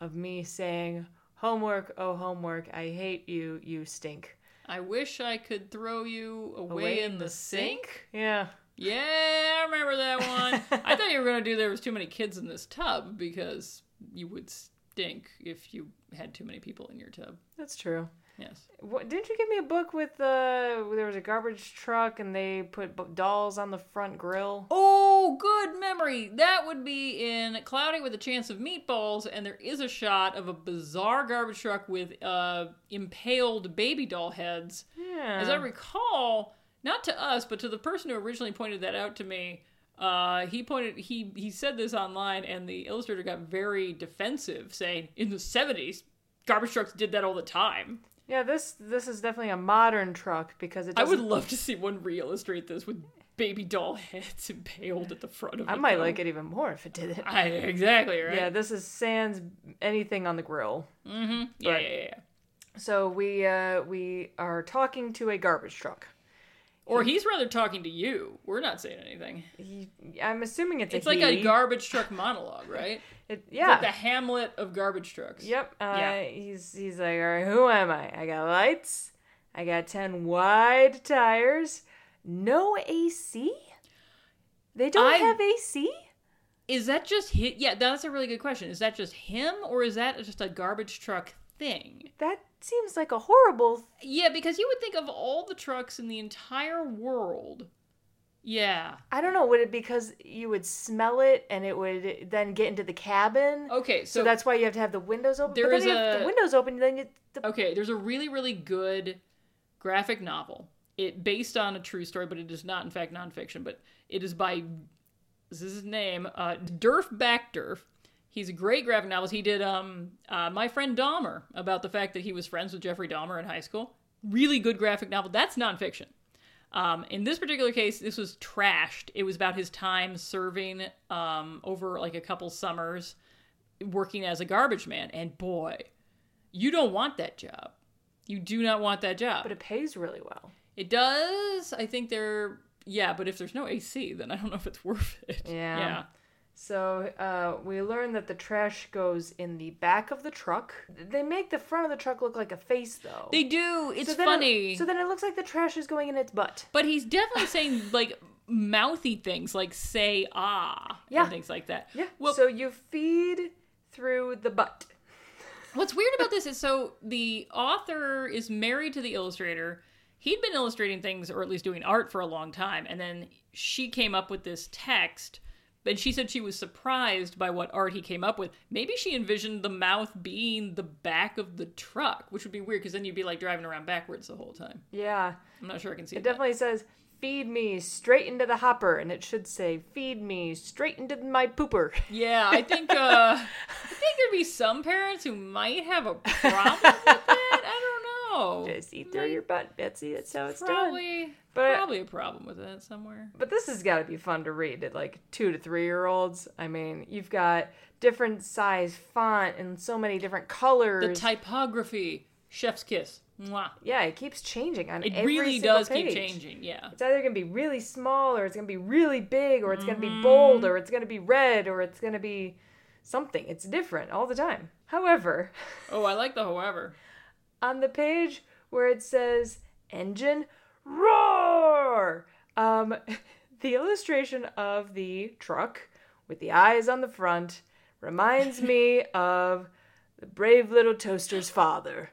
of 0.00 0.16
me 0.16 0.42
saying, 0.42 1.06
Homework, 1.36 1.94
oh, 1.96 2.16
homework, 2.16 2.66
I 2.72 2.88
hate 2.88 3.28
you, 3.28 3.60
you 3.62 3.84
stink. 3.84 4.35
I 4.68 4.80
wish 4.80 5.20
I 5.20 5.36
could 5.36 5.70
throw 5.70 6.04
you 6.04 6.54
away, 6.56 7.02
in, 7.02 7.18
the 7.18 7.28
sink. 7.28 8.08
Yeah. 8.12 8.48
Yeah, 8.76 9.62
I 9.62 9.64
remember 9.70 9.96
that 9.96 10.20
one. 10.70 10.80
I 10.84 10.96
thought 10.96 11.10
you 11.10 11.18
were 11.18 11.24
gonna 11.24 11.42
do 11.42 11.56
there 11.56 11.70
was 11.70 11.80
too 11.80 11.92
many 11.92 12.06
kids 12.06 12.36
in 12.36 12.46
this 12.46 12.66
tub 12.66 13.16
because 13.16 13.82
you 14.12 14.28
would 14.28 14.50
stink 14.50 15.30
if 15.40 15.72
you 15.72 15.88
had 16.16 16.34
too 16.34 16.44
many 16.44 16.58
people 16.60 16.88
in 16.88 16.98
your 16.98 17.10
tub. 17.10 17.36
That's 17.56 17.76
true. 17.76 18.08
Yes. 18.38 18.68
What, 18.80 19.08
didn't 19.08 19.28
you 19.30 19.36
give 19.36 19.48
me 19.48 19.58
a 19.58 19.62
book 19.62 19.94
with 19.94 20.20
uh, 20.20 20.84
there 20.94 21.06
was 21.06 21.16
a 21.16 21.22
garbage 21.22 21.72
truck 21.72 22.20
and 22.20 22.34
they 22.34 22.68
put 22.70 22.94
b- 22.94 23.04
dolls 23.14 23.56
on 23.56 23.70
the 23.70 23.78
front 23.78 24.18
grill? 24.18 24.66
Oh, 24.70 25.38
good 25.40 25.80
memory. 25.80 26.30
That 26.34 26.66
would 26.66 26.84
be 26.84 27.30
in 27.30 27.56
Cloudy 27.64 28.00
with 28.00 28.12
a 28.12 28.18
Chance 28.18 28.50
of 28.50 28.58
Meatballs, 28.58 29.26
and 29.30 29.44
there 29.44 29.54
is 29.56 29.80
a 29.80 29.88
shot 29.88 30.36
of 30.36 30.48
a 30.48 30.52
bizarre 30.52 31.26
garbage 31.26 31.60
truck 31.60 31.88
with 31.88 32.22
uh, 32.22 32.66
impaled 32.90 33.74
baby 33.74 34.04
doll 34.04 34.30
heads. 34.30 34.84
Yeah. 34.98 35.38
As 35.40 35.48
I 35.48 35.54
recall, 35.54 36.54
not 36.84 37.04
to 37.04 37.22
us, 37.22 37.46
but 37.46 37.58
to 37.60 37.70
the 37.70 37.78
person 37.78 38.10
who 38.10 38.16
originally 38.16 38.52
pointed 38.52 38.82
that 38.82 38.94
out 38.94 39.16
to 39.16 39.24
me, 39.24 39.62
uh, 39.98 40.46
he 40.46 40.62
pointed 40.62 40.98
he 40.98 41.32
he 41.34 41.50
said 41.50 41.78
this 41.78 41.94
online, 41.94 42.44
and 42.44 42.68
the 42.68 42.82
illustrator 42.82 43.22
got 43.22 43.40
very 43.40 43.94
defensive, 43.94 44.74
saying 44.74 45.08
in 45.16 45.30
the 45.30 45.38
seventies, 45.38 46.02
garbage 46.44 46.72
trucks 46.72 46.92
did 46.92 47.12
that 47.12 47.24
all 47.24 47.32
the 47.32 47.40
time. 47.40 48.00
Yeah, 48.28 48.42
this 48.42 48.74
this 48.80 49.06
is 49.08 49.20
definitely 49.20 49.50
a 49.50 49.56
modern 49.56 50.12
truck 50.12 50.58
because 50.58 50.88
it 50.88 50.98
I 50.98 51.04
would 51.04 51.20
love 51.20 51.48
to 51.48 51.56
see 51.56 51.74
one 51.76 52.02
re-illustrate 52.02 52.66
this 52.66 52.86
with 52.86 53.02
baby 53.36 53.64
doll 53.64 53.94
heads 53.94 54.50
impaled 54.50 55.12
at 55.12 55.20
the 55.20 55.28
front 55.28 55.60
of. 55.60 55.68
I 55.68 55.74
it, 55.74 55.80
might 55.80 55.96
though. 55.96 56.02
like 56.02 56.18
it 56.18 56.26
even 56.26 56.46
more 56.46 56.72
if 56.72 56.86
it 56.86 56.92
did 56.92 57.10
it. 57.18 57.22
I, 57.24 57.44
exactly 57.48 58.20
right. 58.20 58.34
Yeah, 58.36 58.50
this 58.50 58.70
is 58.70 58.86
sans 58.86 59.40
anything 59.80 60.26
on 60.26 60.36
the 60.36 60.42
grill. 60.42 60.86
Mm-hmm. 61.06 61.44
Yeah, 61.58 61.72
But- 61.72 61.82
yeah, 61.82 61.88
yeah, 61.88 62.02
yeah. 62.02 62.14
So 62.78 63.08
we 63.08 63.46
uh 63.46 63.82
we 63.82 64.32
are 64.38 64.62
talking 64.62 65.12
to 65.14 65.30
a 65.30 65.38
garbage 65.38 65.76
truck. 65.76 66.06
Or 66.86 67.02
he's 67.02 67.26
rather 67.26 67.46
talking 67.46 67.82
to 67.82 67.88
you. 67.90 68.38
We're 68.46 68.60
not 68.60 68.80
saying 68.80 69.00
anything. 69.04 69.42
He, 69.58 69.90
I'm 70.22 70.42
assuming 70.44 70.80
it's, 70.80 70.94
It's 70.94 71.04
a 71.04 71.08
like 71.08 71.18
a 71.20 71.42
garbage 71.42 71.88
truck 71.90 72.10
monologue, 72.10 72.68
right? 72.68 73.00
It, 73.28 73.42
It's 73.48 73.52
yeah. 73.56 73.70
Like 73.70 73.80
the 73.80 73.86
Hamlet 73.88 74.52
of 74.56 74.72
garbage 74.72 75.12
trucks. 75.12 75.42
Yep. 75.44 75.74
Uh, 75.80 75.94
Yeah. 75.98 76.22
He's 76.22 76.72
he's 76.72 77.00
like, 77.00 77.18
all 77.18 77.26
right, 77.26 77.44
who 77.44 77.68
am 77.68 77.90
I? 77.90 78.16
I 78.16 78.24
got 78.24 78.46
lights. 78.46 79.10
I 79.52 79.64
got 79.64 79.88
ten 79.88 80.24
wide 80.26 81.02
tires. 81.04 81.82
No 82.24 82.76
AC. 82.86 83.52
They 84.76 84.90
don't 84.90 85.12
I- 85.12 85.16
have 85.16 85.40
AC. 85.40 85.90
Is 86.68 86.86
that 86.86 87.04
just 87.04 87.30
hit? 87.30 87.56
Yeah, 87.58 87.74
that's 87.76 88.04
a 88.04 88.10
really 88.10 88.26
good 88.28 88.40
question. 88.40 88.70
Is 88.70 88.78
that 88.80 88.94
just 88.96 89.12
him, 89.12 89.54
or 89.68 89.82
is 89.82 89.94
that 89.96 90.18
just 90.24 90.40
a 90.40 90.48
garbage 90.48 91.00
truck 91.00 91.34
thing? 91.58 92.10
That 92.18 92.38
seems 92.60 92.96
like 92.96 93.12
a 93.12 93.18
horrible. 93.18 93.86
Yeah, 94.02 94.28
because 94.28 94.58
you 94.58 94.66
would 94.68 94.80
think 94.80 94.94
of 94.94 95.08
all 95.08 95.44
the 95.44 95.54
trucks 95.54 95.98
in 95.98 96.08
the 96.08 96.18
entire 96.18 96.84
world. 96.84 97.66
Yeah. 98.42 98.94
I 99.10 99.20
don't 99.20 99.34
know. 99.34 99.44
Would 99.46 99.60
it 99.60 99.72
because 99.72 100.12
you 100.24 100.48
would 100.48 100.64
smell 100.64 101.20
it 101.20 101.46
and 101.50 101.64
it 101.64 101.76
would 101.76 102.28
then 102.30 102.54
get 102.54 102.68
into 102.68 102.84
the 102.84 102.92
cabin? 102.92 103.68
Okay, 103.72 104.04
So, 104.04 104.20
so, 104.20 104.24
that's 104.24 104.46
why 104.46 104.54
you 104.54 104.64
have 104.64 104.74
to 104.74 104.78
have 104.78 104.92
the 104.92 105.00
windows 105.00 105.40
open. 105.40 105.54
There 105.54 105.68
but 105.68 105.80
is 105.80 105.86
a- 105.86 106.18
the 106.20 106.24
windows 106.24 106.54
open. 106.54 106.78
Then 106.78 106.96
you, 106.96 107.06
the, 107.32 107.44
okay. 107.48 107.74
There's 107.74 107.88
a 107.88 107.96
really, 107.96 108.28
really 108.28 108.52
good 108.52 109.20
graphic 109.80 110.20
novel. 110.20 110.68
It 110.96 111.24
based 111.24 111.56
on 111.56 111.74
a 111.74 111.80
true 111.80 112.04
story, 112.04 112.26
but 112.26 112.38
it 112.38 112.50
is 112.50 112.64
not, 112.64 112.84
in 112.84 112.90
fact, 112.90 113.12
nonfiction. 113.12 113.64
But 113.64 113.80
it 114.08 114.22
is 114.22 114.32
by 114.32 114.62
this 115.50 115.62
is 115.62 115.74
his 115.74 115.84
name, 115.84 116.28
uh, 116.34 116.54
Derf 116.56 117.12
Backderf. 117.12 117.80
He's 118.36 118.50
a 118.50 118.52
great 118.52 118.84
graphic 118.84 119.08
novelist. 119.08 119.32
He 119.32 119.40
did 119.40 119.62
um, 119.62 120.10
uh, 120.28 120.50
My 120.50 120.68
Friend 120.68 120.94
Dahmer 120.94 121.44
about 121.54 121.80
the 121.80 121.88
fact 121.88 122.12
that 122.12 122.20
he 122.20 122.34
was 122.34 122.46
friends 122.46 122.74
with 122.74 122.82
Jeffrey 122.82 123.08
Dahmer 123.08 123.38
in 123.40 123.46
high 123.46 123.60
school. 123.60 123.94
Really 124.22 124.58
good 124.58 124.76
graphic 124.76 125.08
novel. 125.08 125.30
That's 125.30 125.56
nonfiction. 125.56 126.04
Um, 126.70 127.06
in 127.08 127.24
this 127.24 127.38
particular 127.38 127.72
case, 127.72 127.98
this 127.98 128.18
was 128.18 128.36
trashed. 128.36 129.08
It 129.14 129.22
was 129.22 129.36
about 129.36 129.56
his 129.56 129.70
time 129.70 130.18
serving 130.18 130.82
um, 131.08 131.62
over 131.64 131.98
like 131.98 132.14
a 132.14 132.20
couple 132.20 132.50
summers 132.50 133.14
working 133.82 134.26
as 134.26 134.40
a 134.40 134.44
garbage 134.44 134.86
man. 134.86 135.10
And 135.12 135.38
boy, 135.38 135.78
you 136.52 136.70
don't 136.70 136.92
want 136.92 137.16
that 137.16 137.38
job. 137.38 137.70
You 138.26 138.38
do 138.38 138.62
not 138.62 138.82
want 138.82 139.00
that 139.00 139.16
job. 139.16 139.44
but 139.44 139.52
it 139.52 139.60
pays 139.60 139.96
really 139.96 140.20
well. 140.20 140.52
It 140.76 140.90
does. 140.90 141.72
I 141.72 141.86
think 141.86 142.10
they're 142.10 142.60
Yeah, 142.84 143.14
but 143.14 143.28
if 143.28 143.38
there's 143.38 143.54
no 143.54 143.66
AC, 143.66 144.12
then 144.12 144.30
I 144.30 144.36
don't 144.36 144.50
know 144.50 144.56
if 144.56 144.66
it's 144.66 144.84
worth 144.84 145.24
it. 145.26 145.40
Yeah. 145.46 145.78
Yeah. 145.78 146.02
So 146.58 147.12
uh, 147.18 147.58
we 147.64 147.82
learn 147.82 148.12
that 148.14 148.26
the 148.26 148.34
trash 148.34 148.88
goes 148.90 149.32
in 149.36 149.58
the 149.58 149.70
back 149.70 150.10
of 150.10 150.22
the 150.22 150.30
truck. 150.30 150.72
They 151.10 151.22
make 151.22 151.50
the 151.50 151.58
front 151.58 151.84
of 151.84 151.90
the 151.90 152.02
truck 152.02 152.22
look 152.22 152.34
like 152.34 152.50
a 152.50 152.56
face, 152.56 152.96
though. 152.96 153.28
They 153.30 153.44
do. 153.44 153.92
It's 153.94 154.08
so 154.10 154.16
then 154.16 154.26
it- 154.28 154.30
funny. 154.30 154.74
so 154.76 154.86
then 154.86 154.96
it 154.96 155.06
looks 155.06 155.22
like 155.22 155.36
the 155.36 155.42
trash 155.42 155.76
is 155.76 155.86
going 155.86 156.08
in 156.08 156.16
its 156.16 156.32
butt. 156.32 156.64
but 156.72 156.86
he's 156.86 157.04
definitely 157.04 157.46
saying 157.46 157.82
like 157.92 158.18
mouthy 158.48 159.16
things 159.16 159.54
like 159.56 159.74
say 159.74 160.24
ah 160.32 161.00
Yeah. 161.10 161.22
and 161.22 161.30
things 161.30 161.50
like 161.50 161.66
that. 161.66 161.90
Yeah. 161.94 162.06
Well, 162.18 162.32
so 162.32 162.46
you 162.46 162.70
feed 162.70 163.50
through 163.92 164.36
the 164.40 164.50
butt. 164.50 164.86
What's 165.74 165.94
weird 165.94 166.12
about 166.18 166.30
this 166.30 166.46
is 166.46 166.56
so 166.56 166.94
the 167.02 167.46
author 167.52 168.26
is 168.26 168.48
married 168.48 168.94
to 168.94 169.02
the 169.02 169.12
illustrator. 169.12 169.82
He'd 170.18 170.40
been 170.40 170.54
illustrating 170.54 171.02
things, 171.02 171.30
or 171.30 171.42
at 171.42 171.50
least 171.50 171.64
doing 171.64 171.82
art, 171.84 172.10
for 172.10 172.22
a 172.22 172.26
long 172.26 172.50
time, 172.50 172.86
and 172.88 172.98
then 172.98 173.26
she 173.52 173.88
came 173.90 174.14
up 174.14 174.30
with 174.30 174.42
this 174.42 174.70
text. 174.72 175.40
But 175.86 175.98
she 175.98 176.12
said 176.12 176.28
she 176.30 176.40
was 176.42 176.58
surprised 176.58 177.38
by 177.38 177.48
what 177.50 177.70
art 177.72 177.94
he 177.94 178.02
came 178.02 178.22
up 178.24 178.38
with. 178.38 178.50
Maybe 178.70 178.94
she 178.96 179.16
envisioned 179.16 179.62
the 179.62 179.68
mouth 179.70 180.10
being 180.20 180.74
the 180.74 180.82
back 180.82 181.38
of 181.38 181.56
the 181.56 181.64
truck, 181.66 182.26
which 182.30 182.44
would 182.44 182.52
be 182.52 182.60
weird 182.60 182.80
because 182.82 182.92
then 182.92 183.04
you'd 183.06 183.14
be 183.14 183.22
like 183.24 183.40
driving 183.40 183.64
around 183.64 183.86
backwards 183.86 184.26
the 184.26 184.36
whole 184.36 184.52
time. 184.52 184.82
Yeah. 184.90 185.34
I'm 185.62 185.68
not 185.68 185.80
sure 185.80 185.92
I 185.92 185.96
can 185.96 186.06
see 186.06 186.16
It 186.16 186.24
that. 186.24 186.30
definitely 186.30 186.54
says 186.54 186.84
feed 187.20 187.48
me 187.48 187.80
straight 187.80 188.26
into 188.26 188.44
the 188.44 188.58
hopper, 188.58 188.96
and 188.98 189.10
it 189.10 189.24
should 189.24 189.46
say 189.46 189.82
feed 189.94 190.20
me 190.20 190.54
straight 190.54 190.98
into 190.98 191.16
my 191.16 191.46
pooper. 191.46 191.92
Yeah, 192.10 192.46
I 192.52 192.60
think 192.62 192.90
uh 192.92 192.96
I 193.40 193.86
think 193.88 194.16
there'd 194.18 194.32
be 194.32 194.44
some 194.44 194.82
parents 194.82 195.24
who 195.24 195.34
might 195.34 195.84
have 195.84 196.06
a 196.06 196.14
problem 196.16 196.72
with 196.82 197.04
that. 197.04 197.35
I. 198.36 198.66
Just 198.66 198.92
eat 198.94 199.12
through 199.12 199.26
your 199.26 199.42
butt, 199.42 199.76
Betsy. 199.76 200.14
That's 200.14 200.32
how 200.32 200.46
it's 200.46 200.60
done. 200.60 200.68
probably 200.68 201.34
But- 201.54 201.74
probably 201.76 202.00
a 202.00 202.04
problem 202.04 202.46
with 202.46 202.58
that 202.58 202.82
somewhere. 202.82 203.30
But 203.38 203.50
this 203.50 203.66
has 203.66 203.82
got 203.82 203.98
to 203.98 204.04
be 204.04 204.16
fun 204.16 204.44
to 204.44 204.52
read 204.52 204.84
at 204.84 204.94
like 204.94 205.18
two 205.30 205.52
to 205.52 205.58
three 205.58 205.84
year 205.84 206.06
olds. 206.06 206.48
I 206.58 206.68
mean, 206.68 207.06
you've 207.08 207.30
got 207.30 207.68
different 208.00 208.42
size 208.44 208.94
font 208.94 209.56
and 209.58 209.78
so 209.80 209.98
many 209.98 210.18
different 210.18 210.48
colors. 210.48 211.06
The 211.06 211.14
typography, 211.14 212.26
chef's 212.48 212.82
kiss. 212.82 213.20
Mwah. 213.42 213.68
yeah, 213.82 214.00
it 214.00 214.16
keeps 214.16 214.40
changing 214.40 214.90
on 214.90 215.02
It 215.02 215.12
every 215.12 215.38
really 215.38 215.60
single 215.60 215.76
does 215.78 215.90
keep 215.90 216.08
changing, 216.08 216.64
yeah. 216.64 216.88
It's 216.90 217.02
either 217.02 217.20
gonna 217.20 217.34
be 217.34 217.44
really 217.44 217.80
small, 217.80 218.34
or 218.34 218.46
it's 218.46 218.56
gonna 218.56 218.66
be 218.66 218.78
really 218.78 219.20
big, 219.20 219.62
or 219.62 219.74
it's 219.74 219.84
gonna 219.84 219.98
Mm-hmm. 219.98 220.20
be 220.20 220.22
bold, 220.22 220.64
or 220.64 220.78
it's 220.78 220.90
gonna 220.90 221.04
be 221.04 221.18
red, 221.18 221.68
or 221.68 221.82
it's 221.82 222.00
gonna 222.00 222.18
be 222.18 222.56
something. 223.02 223.44
It's 223.46 223.64
different 223.64 224.10
all 224.10 224.26
the 224.26 224.34
time. 224.34 224.70
However, 224.86 225.50
Oh, 225.92 226.04
I 226.04 226.14
like 226.14 226.34
the 226.34 226.44
however. 226.44 226.94
On 227.62 227.80
the 227.80 227.88
page 227.88 228.44
where 228.70 228.88
it 228.88 229.02
says 229.02 229.58
engine 229.90 230.46
roar, 230.84 232.26
um, 232.56 232.94
the 233.60 233.74
illustration 233.74 234.44
of 234.56 234.94
the 234.94 235.34
truck 235.38 235.88
with 236.28 236.40
the 236.40 236.52
eyes 236.52 236.88
on 236.88 237.00
the 237.00 237.08
front 237.08 237.62
reminds 238.00 238.60
me 238.60 239.02
of 239.14 239.68
the 240.18 240.26
brave 240.26 240.70
little 240.70 240.94
toaster's 240.94 241.50
father. 241.50 242.10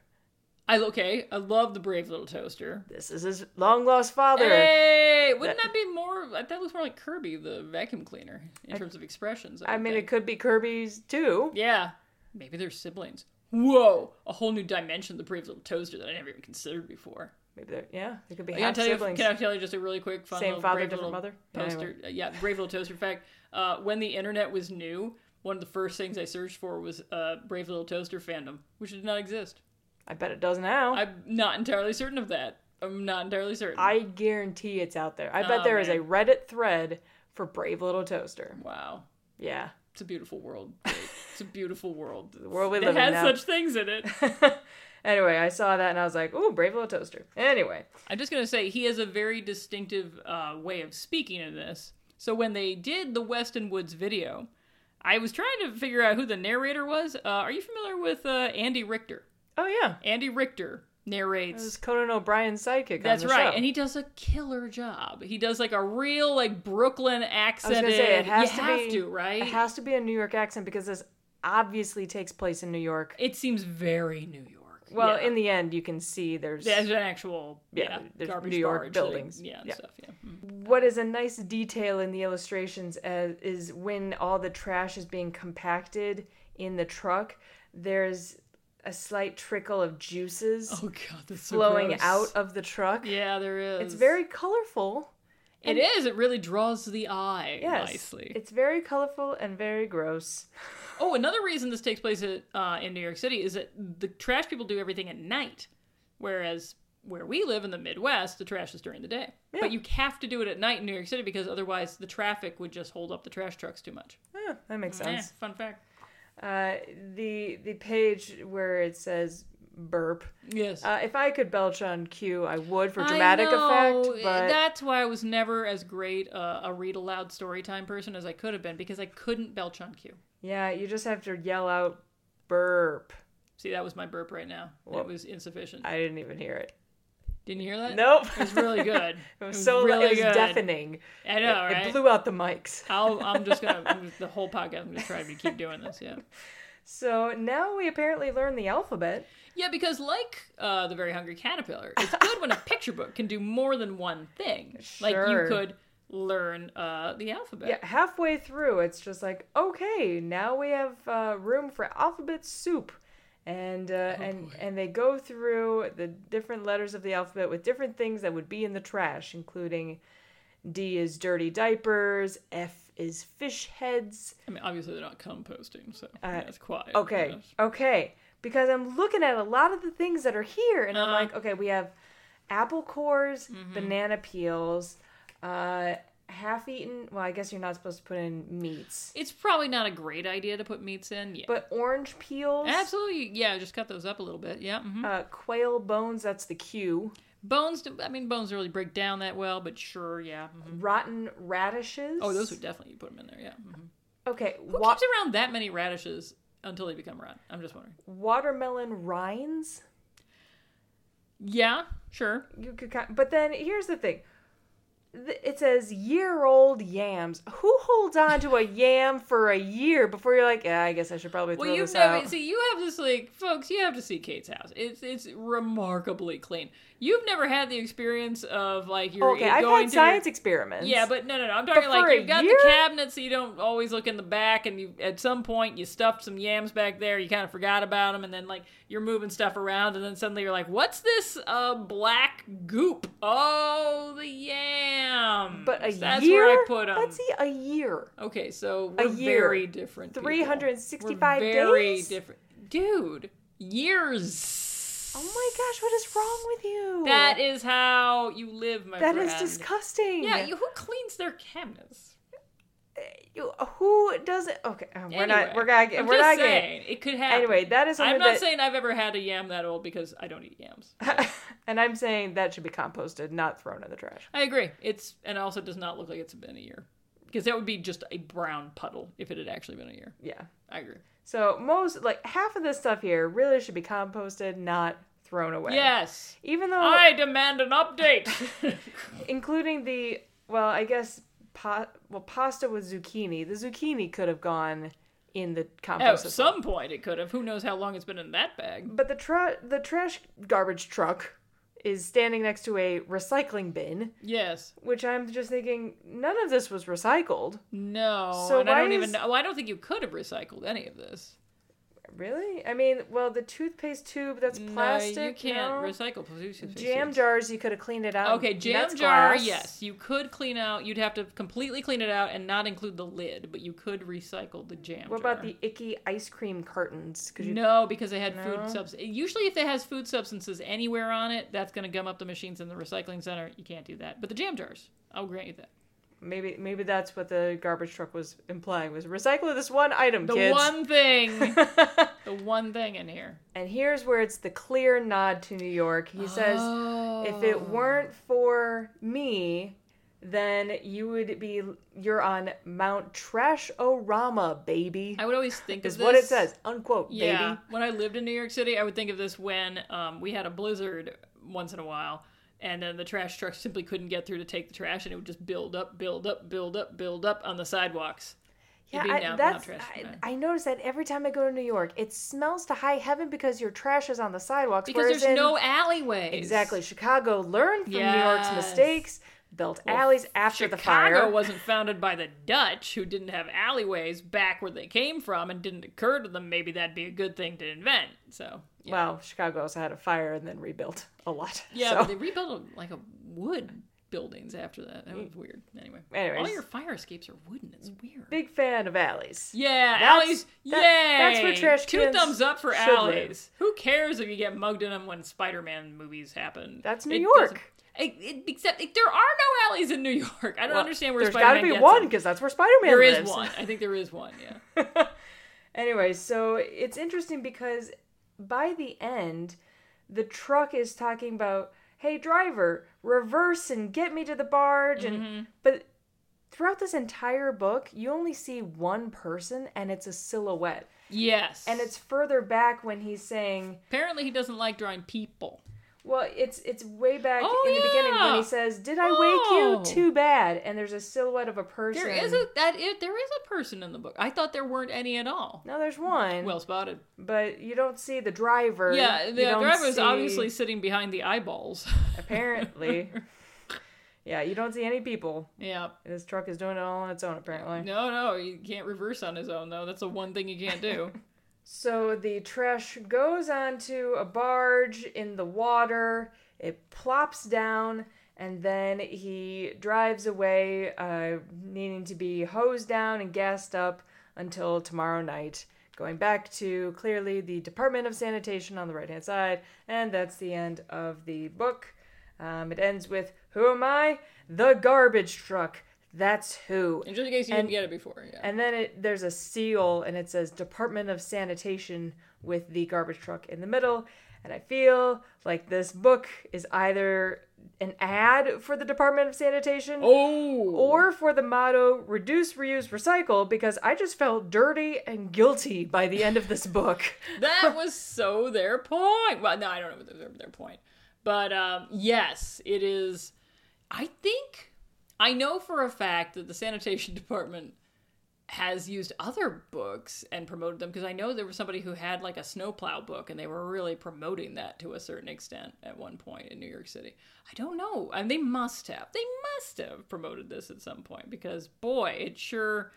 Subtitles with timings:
[0.68, 2.86] I okay, I love the brave little toaster.
[2.90, 4.48] This is his long lost father.
[4.48, 6.24] Hey, wouldn't that be more?
[6.34, 9.62] I thought it was more like Kirby, the vacuum cleaner, in terms of expressions.
[9.66, 10.06] I would mean, think.
[10.06, 11.52] it could be Kirby's too.
[11.54, 11.92] Yeah,
[12.34, 13.26] maybe they're siblings.
[13.54, 16.88] Whoa, a whole new dimension of the brave little toaster that I never even considered
[16.88, 17.32] before.
[17.56, 18.98] Maybe they're, yeah, they could be Can I tell you?
[18.98, 21.18] Can I tell you just a really quick fun Same little father, brave different little
[21.18, 21.36] mother?
[21.54, 21.96] Yeah, toaster?
[22.04, 23.26] uh, Yeah, brave little toaster fact.
[23.54, 27.04] Uh, when the internet was new, one of the first things I searched for was
[27.12, 29.62] uh, brave little toaster fandom, which did not exist.
[30.08, 30.96] I bet it does now.
[30.96, 32.58] I'm not entirely certain of that.
[32.82, 33.80] I'm not entirely certain.
[33.80, 35.34] I guarantee it's out there.
[35.34, 35.98] I bet Oh, there is a.
[35.98, 37.00] Reddit thread
[37.34, 38.58] for Brave Little Toaster.
[38.64, 39.04] wow,
[39.38, 39.70] Yeah.
[39.94, 40.74] It's a beautiful world.
[40.86, 42.36] It's a beautiful world.
[42.40, 43.24] The world we It live in It has now.
[43.26, 44.06] such things in it.
[45.06, 47.26] anyway, I saw that and I was like, ooh, Brave Little Toaster.
[47.38, 47.86] Anyway.
[48.10, 51.94] I'm just gonna say he has a very distinctive uh, way of speaking in this.
[52.18, 54.48] So when they did the Weston Woods video,
[55.02, 57.16] I was trying to figure out who the narrator was.
[57.16, 59.24] Uh, are you familiar with uh, Andy Richter?
[59.58, 59.96] Oh, yeah.
[60.04, 61.78] Andy Richter narrates.
[61.78, 63.56] Conan O'Brien's sidekick That's on the right, show.
[63.56, 65.24] and he does a killer job.
[65.24, 67.86] He does like a real like Brooklyn accent.
[67.86, 67.98] was accented.
[67.98, 68.92] going to say, it has you to have be.
[68.92, 69.42] to, right?
[69.44, 71.04] It has to be a New York accent because this
[71.44, 73.16] obviously takes place in New York.
[73.20, 74.50] It seems very New York.
[74.92, 75.28] Well, yeah.
[75.28, 76.66] in the end, you can see there's.
[76.66, 79.38] there's an actual Yeah, yeah, New York buildings.
[79.38, 79.48] thing.
[79.48, 79.74] Yeah, and Yeah.
[79.74, 79.92] stuff.
[80.02, 80.10] Yeah.
[80.26, 80.68] Mm.
[80.68, 85.06] What is a nice detail in the illustrations as, is when all the trash is
[85.06, 87.36] being compacted in the truck,
[87.74, 88.38] there's
[88.86, 92.00] a slight trickle of juices Oh god, that's so flowing gross.
[92.02, 93.06] out of the truck.
[93.06, 93.82] Yeah, there is.
[93.82, 95.10] It's very colorful.
[95.62, 96.06] It is.
[96.06, 97.90] It really draws the eye Yes.
[97.90, 98.34] nicely.
[98.36, 100.48] It's very colorful and very gross.
[101.00, 104.10] Oh, another reason this takes place at, uh, in New York City is that the
[104.10, 105.68] trash people do everything at night,
[106.18, 106.76] whereas
[107.06, 109.34] where we live in the Midwest, the trash is during the day.
[109.54, 112.08] But you have to do it at night in New York City because otherwise the
[112.08, 114.18] traffic would just hold up the trash trucks too much.
[114.36, 115.32] Yeah, that makes Eh, sense.
[115.32, 115.86] fun fact.
[116.42, 116.76] Uh,
[117.16, 120.24] the the page where it says burp.
[120.50, 120.84] Yes.
[120.84, 124.24] Uh, if I could belch on cue, I would for dramatic effect.
[124.24, 128.16] But that's why I was never as great uh, a read aloud story time person
[128.16, 130.16] as I could have been because I couldn't belch on cue.
[130.42, 132.04] yeah, you just have to yell out
[132.48, 133.14] burp.
[133.58, 134.72] See, that was my burp right now.
[134.86, 135.86] Well, it was insufficient.
[135.86, 136.74] I didn't even hear it.
[137.46, 137.96] Didn't you hear that?
[137.96, 138.26] Nope.
[138.38, 139.18] It was really good.
[139.42, 140.34] It was, so really it was good.
[140.34, 141.00] deafening.
[141.28, 141.92] I know, It right?
[141.92, 142.84] blew out the mics.
[142.90, 144.82] I'll, I'm just gonna the whole podcast.
[144.82, 146.00] I'm gonna try to keep doing this.
[146.02, 146.16] Yeah,
[146.86, 149.28] So now we apparently learn the alphabet.
[149.56, 153.28] yeah, because like uh, the Very Hungry Caterpillar, it's good when a picture book can
[153.28, 154.78] do more than one thing.
[155.02, 155.76] Like you could
[156.10, 157.68] learn uh, the alphabet.
[157.70, 162.92] Yeah, halfway through, it's just like, okay, now we have uh, room for alphabet soup,
[163.46, 167.64] and Oh, uh, and and they go through the different letters of the alphabet with
[167.64, 170.00] different things that would be in the trash, including
[170.72, 174.36] D is dirty diapers, F is fish heads.
[174.48, 176.86] I mean, obviously they're not composting, so Uh, yeah, it's quiet.
[176.96, 177.56] Okay, yes.
[177.60, 181.10] okay, because I'm looking at a lot of the things that are here, and I'm
[181.10, 181.12] Uh-huh.
[181.12, 181.92] like, okay, we have
[182.50, 183.74] apple cores, Mm-hmm.
[183.74, 184.98] banana peels,
[185.42, 185.96] uh,
[186.30, 187.10] half-eaten.
[187.12, 189.12] Well, I guess you're not supposed to put in meats.
[189.16, 191.36] It's probably not a great idea to put meats in.
[191.36, 193.30] Yeah, But orange peels, absolutely.
[193.34, 194.62] Yeah, just cut those up a little bit.
[194.62, 194.80] Yeah.
[194.80, 195.04] mhm.
[195.06, 197.14] uh, quail bones, that's the cue.
[197.44, 200.48] Bones, do- I mean, bones don't really break down that well, but sure, yeah.
[200.58, 200.82] mhm.
[200.82, 202.20] Rotten radishes.
[202.22, 203.54] Oh, those would definitely you put them in there, yeah.
[203.68, 203.88] mhm.
[204.26, 204.56] Okay.
[204.60, 207.40] Who Wa- keeps around that many radishes until they become rotten?
[207.50, 207.96] I'm just wondering.
[208.06, 209.84] watermelon rinds.
[211.46, 212.46] Yeah, sure.
[212.58, 214.22] You could, kind but then here's the thing.
[215.16, 217.44] It says year-old yams.
[217.48, 221.12] Who holds on to a yam for a year before you're like, yeah, I guess
[221.12, 222.30] I should probably throw Well, you've this never out.
[222.30, 222.50] see.
[222.50, 223.70] You have this like, folks.
[223.70, 224.72] You have to see Kate's house.
[224.76, 226.70] It's it's remarkably clean.
[226.98, 230.04] You've never had the experience of like you're okay, you're I've going had to your-
[230.06, 230.88] science experiments.
[230.88, 231.54] Yeah, but no, no, no.
[231.54, 232.58] I'm talking But like you've got year?
[232.64, 235.78] the cabinets, so you don't always look in the back, and you at some point
[235.78, 237.20] you stuffed some yams back there.
[237.20, 240.16] You kind of forgot about them, and then like you're moving stuff around, and then
[240.16, 243.06] suddenly you're like, "What's this uh black goop?
[243.22, 245.03] Oh, the yam."
[245.66, 246.46] But a That's year.
[246.46, 246.98] where I put them.
[246.98, 248.12] Let's see, a year.
[248.20, 249.40] Okay, so A year.
[249.42, 250.14] very different.
[250.14, 252.08] 365 We're very days?
[252.08, 253.30] different, dude.
[253.60, 255.14] Years.
[255.16, 257.04] Oh my gosh, what is wrong with you?
[257.06, 259.30] That is how you live, my that friend.
[259.30, 260.24] is disgusting.
[260.24, 262.13] Yeah, you, who cleans their cabinets?
[263.36, 264.60] You- who does it?
[264.64, 265.56] Okay, uh, we're Anyway, not.
[265.56, 265.94] We're not.
[265.94, 266.62] I'm We're just not getting.
[266.62, 267.38] saying it could happen.
[267.40, 270.14] Anyway, that is I'm not that- saying I've ever had a yam that old because
[270.20, 270.94] I don't eat yams.
[271.68, 274.28] and I'm saying that should be composted, not thrown in the trash.
[274.34, 274.70] I agree.
[274.82, 276.86] It's and it also does not look like it's been a year
[277.26, 280.14] because that would be just a brown puddle if it had actually been a year.
[280.22, 280.42] Yeah.
[280.70, 280.98] I agree.
[281.24, 285.74] So most like half of this stuff here really should be composted, not thrown away.
[285.74, 288.30] Yes, Even though, I demand an update.
[289.28, 291.22] including the well, I guess
[291.54, 293.48] pa- well pasta with zucchini.
[293.48, 294.92] The zucchini could have gone
[295.34, 296.26] in the compost.
[296.26, 297.32] At some point, it could have.
[297.32, 298.96] Who knows how long it's been in that bag?
[298.96, 301.34] But the tra- the trash garbage truck
[301.84, 304.72] is standing next to a recycling bin, Yes.
[304.84, 307.60] which I'm just thinking none of this was recycled.
[307.74, 308.46] No.
[308.48, 309.24] So and I don't even is- know.
[309.28, 311.36] Well, I don't think you could have recycled any of this.
[312.16, 312.66] Really?
[312.66, 315.16] I mean, well, the toothpaste tube that's plastic.
[315.16, 315.88] no, you can't no?
[315.90, 317.16] recycle toothpaste Jam tubes.
[317.18, 318.38] jars, you could have cleaned it out.
[318.38, 319.46] Okay, jam That's jar, glass.
[319.46, 319.82] yes.
[319.82, 323.06] You could clean out, you'd have to completely clean it out and not include the
[323.06, 325.32] lid, but you could recycle the jam What jar.
[325.32, 327.34] about the icky ice cream cartons?
[327.38, 327.54] You?
[327.54, 328.44] No, because they had No?
[328.44, 329.00] food substances.
[329.08, 332.26] Usually, if it has food substances anywhere on it, that's going to gum up the
[332.26, 333.50] machines in the recycling center.
[333.58, 334.20] You can't do that.
[334.22, 335.70] But the jam jars, I'll grant you that.
[336.24, 340.34] Maybe maybe that's what the garbage truck was implying was recycle this one item, The
[340.36, 340.56] kids.
[340.56, 341.38] one thing,
[342.26, 343.38] the one thing in here.
[343.56, 346.10] and here's where it's the clear nod to New York.
[346.10, 346.60] He says,
[347.28, 347.68] "If it Oh.
[347.70, 349.78] weren't for me."
[350.26, 351.62] Then you would be
[351.98, 355.18] you're on Mount Trash Orama, baby.
[355.20, 356.06] I would always think is of this.
[356.06, 356.56] what it says.
[356.64, 357.50] Unquote, Yeah.
[357.50, 357.62] baby.
[357.72, 360.32] When I lived in New York City, I would think of this when um, we
[360.32, 362.24] had a blizzard once in a while,
[362.64, 365.18] and then the trash truck simply couldn't get through to take the trash, and it
[365.18, 368.36] would just build up, build up, build up, build up on the sidewalks.
[368.90, 370.06] Yeah, I, now that's I.
[370.22, 373.30] I notice that every time I go to New York, it smells to high heaven
[373.30, 374.88] because your trash is on the sidewalks.
[374.88, 376.34] because there's in- no alleyways.
[376.34, 379.20] exactly Chicago learned from New York's mistakes,
[379.56, 381.30] built Well, alleys after the Chicago fire.
[381.32, 385.62] wasn't founded by the Dutch, who didn't have alleyways back where they came from, and
[385.62, 388.10] didn't occur to them maybe that'd be a good thing to invent.
[388.30, 391.64] So yeah, Well, Chicago also had a fire and then rebuilt a lot.
[391.74, 393.72] yeah, so- but they rebuilt like a wood
[394.10, 395.06] buildings after that.
[395.08, 395.64] That was weird.
[395.80, 396.40] Anyway, Anyways.
[396.40, 397.74] all your fire escapes are wooden.
[397.80, 398.30] It's weird.
[398.30, 399.50] big fan of alleys.
[399.56, 400.44] Yeah, That's- alleys.
[400.44, 401.18] that- yay!
[401.18, 403.16] that's where trash Two cans thumbs up for should live.
[403.16, 403.50] alleys.
[403.58, 406.82] Who cares if you get mugged in them when Spider-Man movies happen?
[406.84, 407.62] That's New It York.
[407.98, 410.58] It, it, except it, there are no alleys in New York.
[410.60, 412.50] I don't Well, understand where There's Spider-Man There's got to be one because that's where
[412.52, 413.30] Spider-Man There is lives.
[413.32, 413.50] one.
[413.58, 414.34] I think there is one.
[414.78, 415.08] Yeah.
[415.76, 417.90] Anyway, so it's interesting because
[418.40, 419.56] by the end,
[420.10, 425.18] the truck is talking about, "Hey driver, reverse and get me to the barge." And
[425.24, 425.44] Mm-hmm.
[425.64, 425.86] but
[426.52, 430.88] throughout this entire book, you only see one person and it's a silhouette.
[431.10, 431.66] Yes.
[431.68, 435.62] And it's further back when he's saying, apparently he doesn't like drawing people.
[436.06, 439.20] Well, it's it's way back Oh, in the beginning when he says, "Did I Oh.
[439.20, 439.80] wake you?
[439.80, 439.84] Oh.
[439.86, 442.04] Too bad." And there's a silhouette of a person.
[442.04, 444.16] There is a that it, there is a person in the book.
[444.20, 445.62] I thought there weren't any at all.
[445.66, 446.44] No, there's one.
[446.46, 447.00] Well spotted.
[447.18, 448.94] but you don't see the driver.
[448.94, 451.88] Yeah, the driver is see- obviously sitting behind the eyeballs.
[452.18, 453.10] Apparently.
[454.26, 455.50] yeah, you don't see any people.
[455.58, 455.90] yeah.
[456.06, 457.82] This truck is doing it all on its own, apparently.
[457.82, 459.86] No, no, he can't reverse on his own though.
[459.86, 461.12] That's the one thing he can't do.
[461.64, 466.34] So the trash goes onto a barge in the water.
[466.60, 468.06] It plops down,
[468.38, 474.02] and then he drives away, uh, needing to be hosed down and gassed up
[474.36, 475.66] until tomorrow night.
[475.96, 480.38] Going back to clearly the Department of Sanitation on the right hand side, and that's
[480.38, 481.94] the end of the book.
[482.40, 484.20] Um, it ends with Who am I?
[484.50, 485.84] The garbage truck.
[486.14, 487.04] That's who.
[487.08, 488.40] And just in case you And- didn't get it before, yeah.
[488.44, 493.20] And then it, there's a seal and it says Department of Sanitation with the garbage
[493.20, 494.06] truck in the middle.
[494.44, 497.42] And I feel like this book is either
[497.80, 503.50] an ad for the Department of Sanitation Oh, or for the motto reduce, reuse, recycle
[503.50, 507.02] because I just felt dirty and guilty by the end of this book.
[507.40, 509.42] that was so their point.
[509.42, 510.80] Well, no, I don't know if their, their point,
[511.24, 513.32] but um, yes, it is.
[513.90, 514.73] I think
[515.20, 517.74] I know for a fact that the sanitation department
[518.48, 522.22] has used other books and promoted them because I know there was somebody who had
[522.22, 525.98] like a snowplow book and they were really promoting that to a certain extent at
[525.98, 527.16] one point in New York City.
[527.50, 528.12] I don't know.
[528.14, 529.08] I mean, they must have.
[529.14, 529.24] They
[529.56, 532.92] must have promoted this at some point because boy, it sure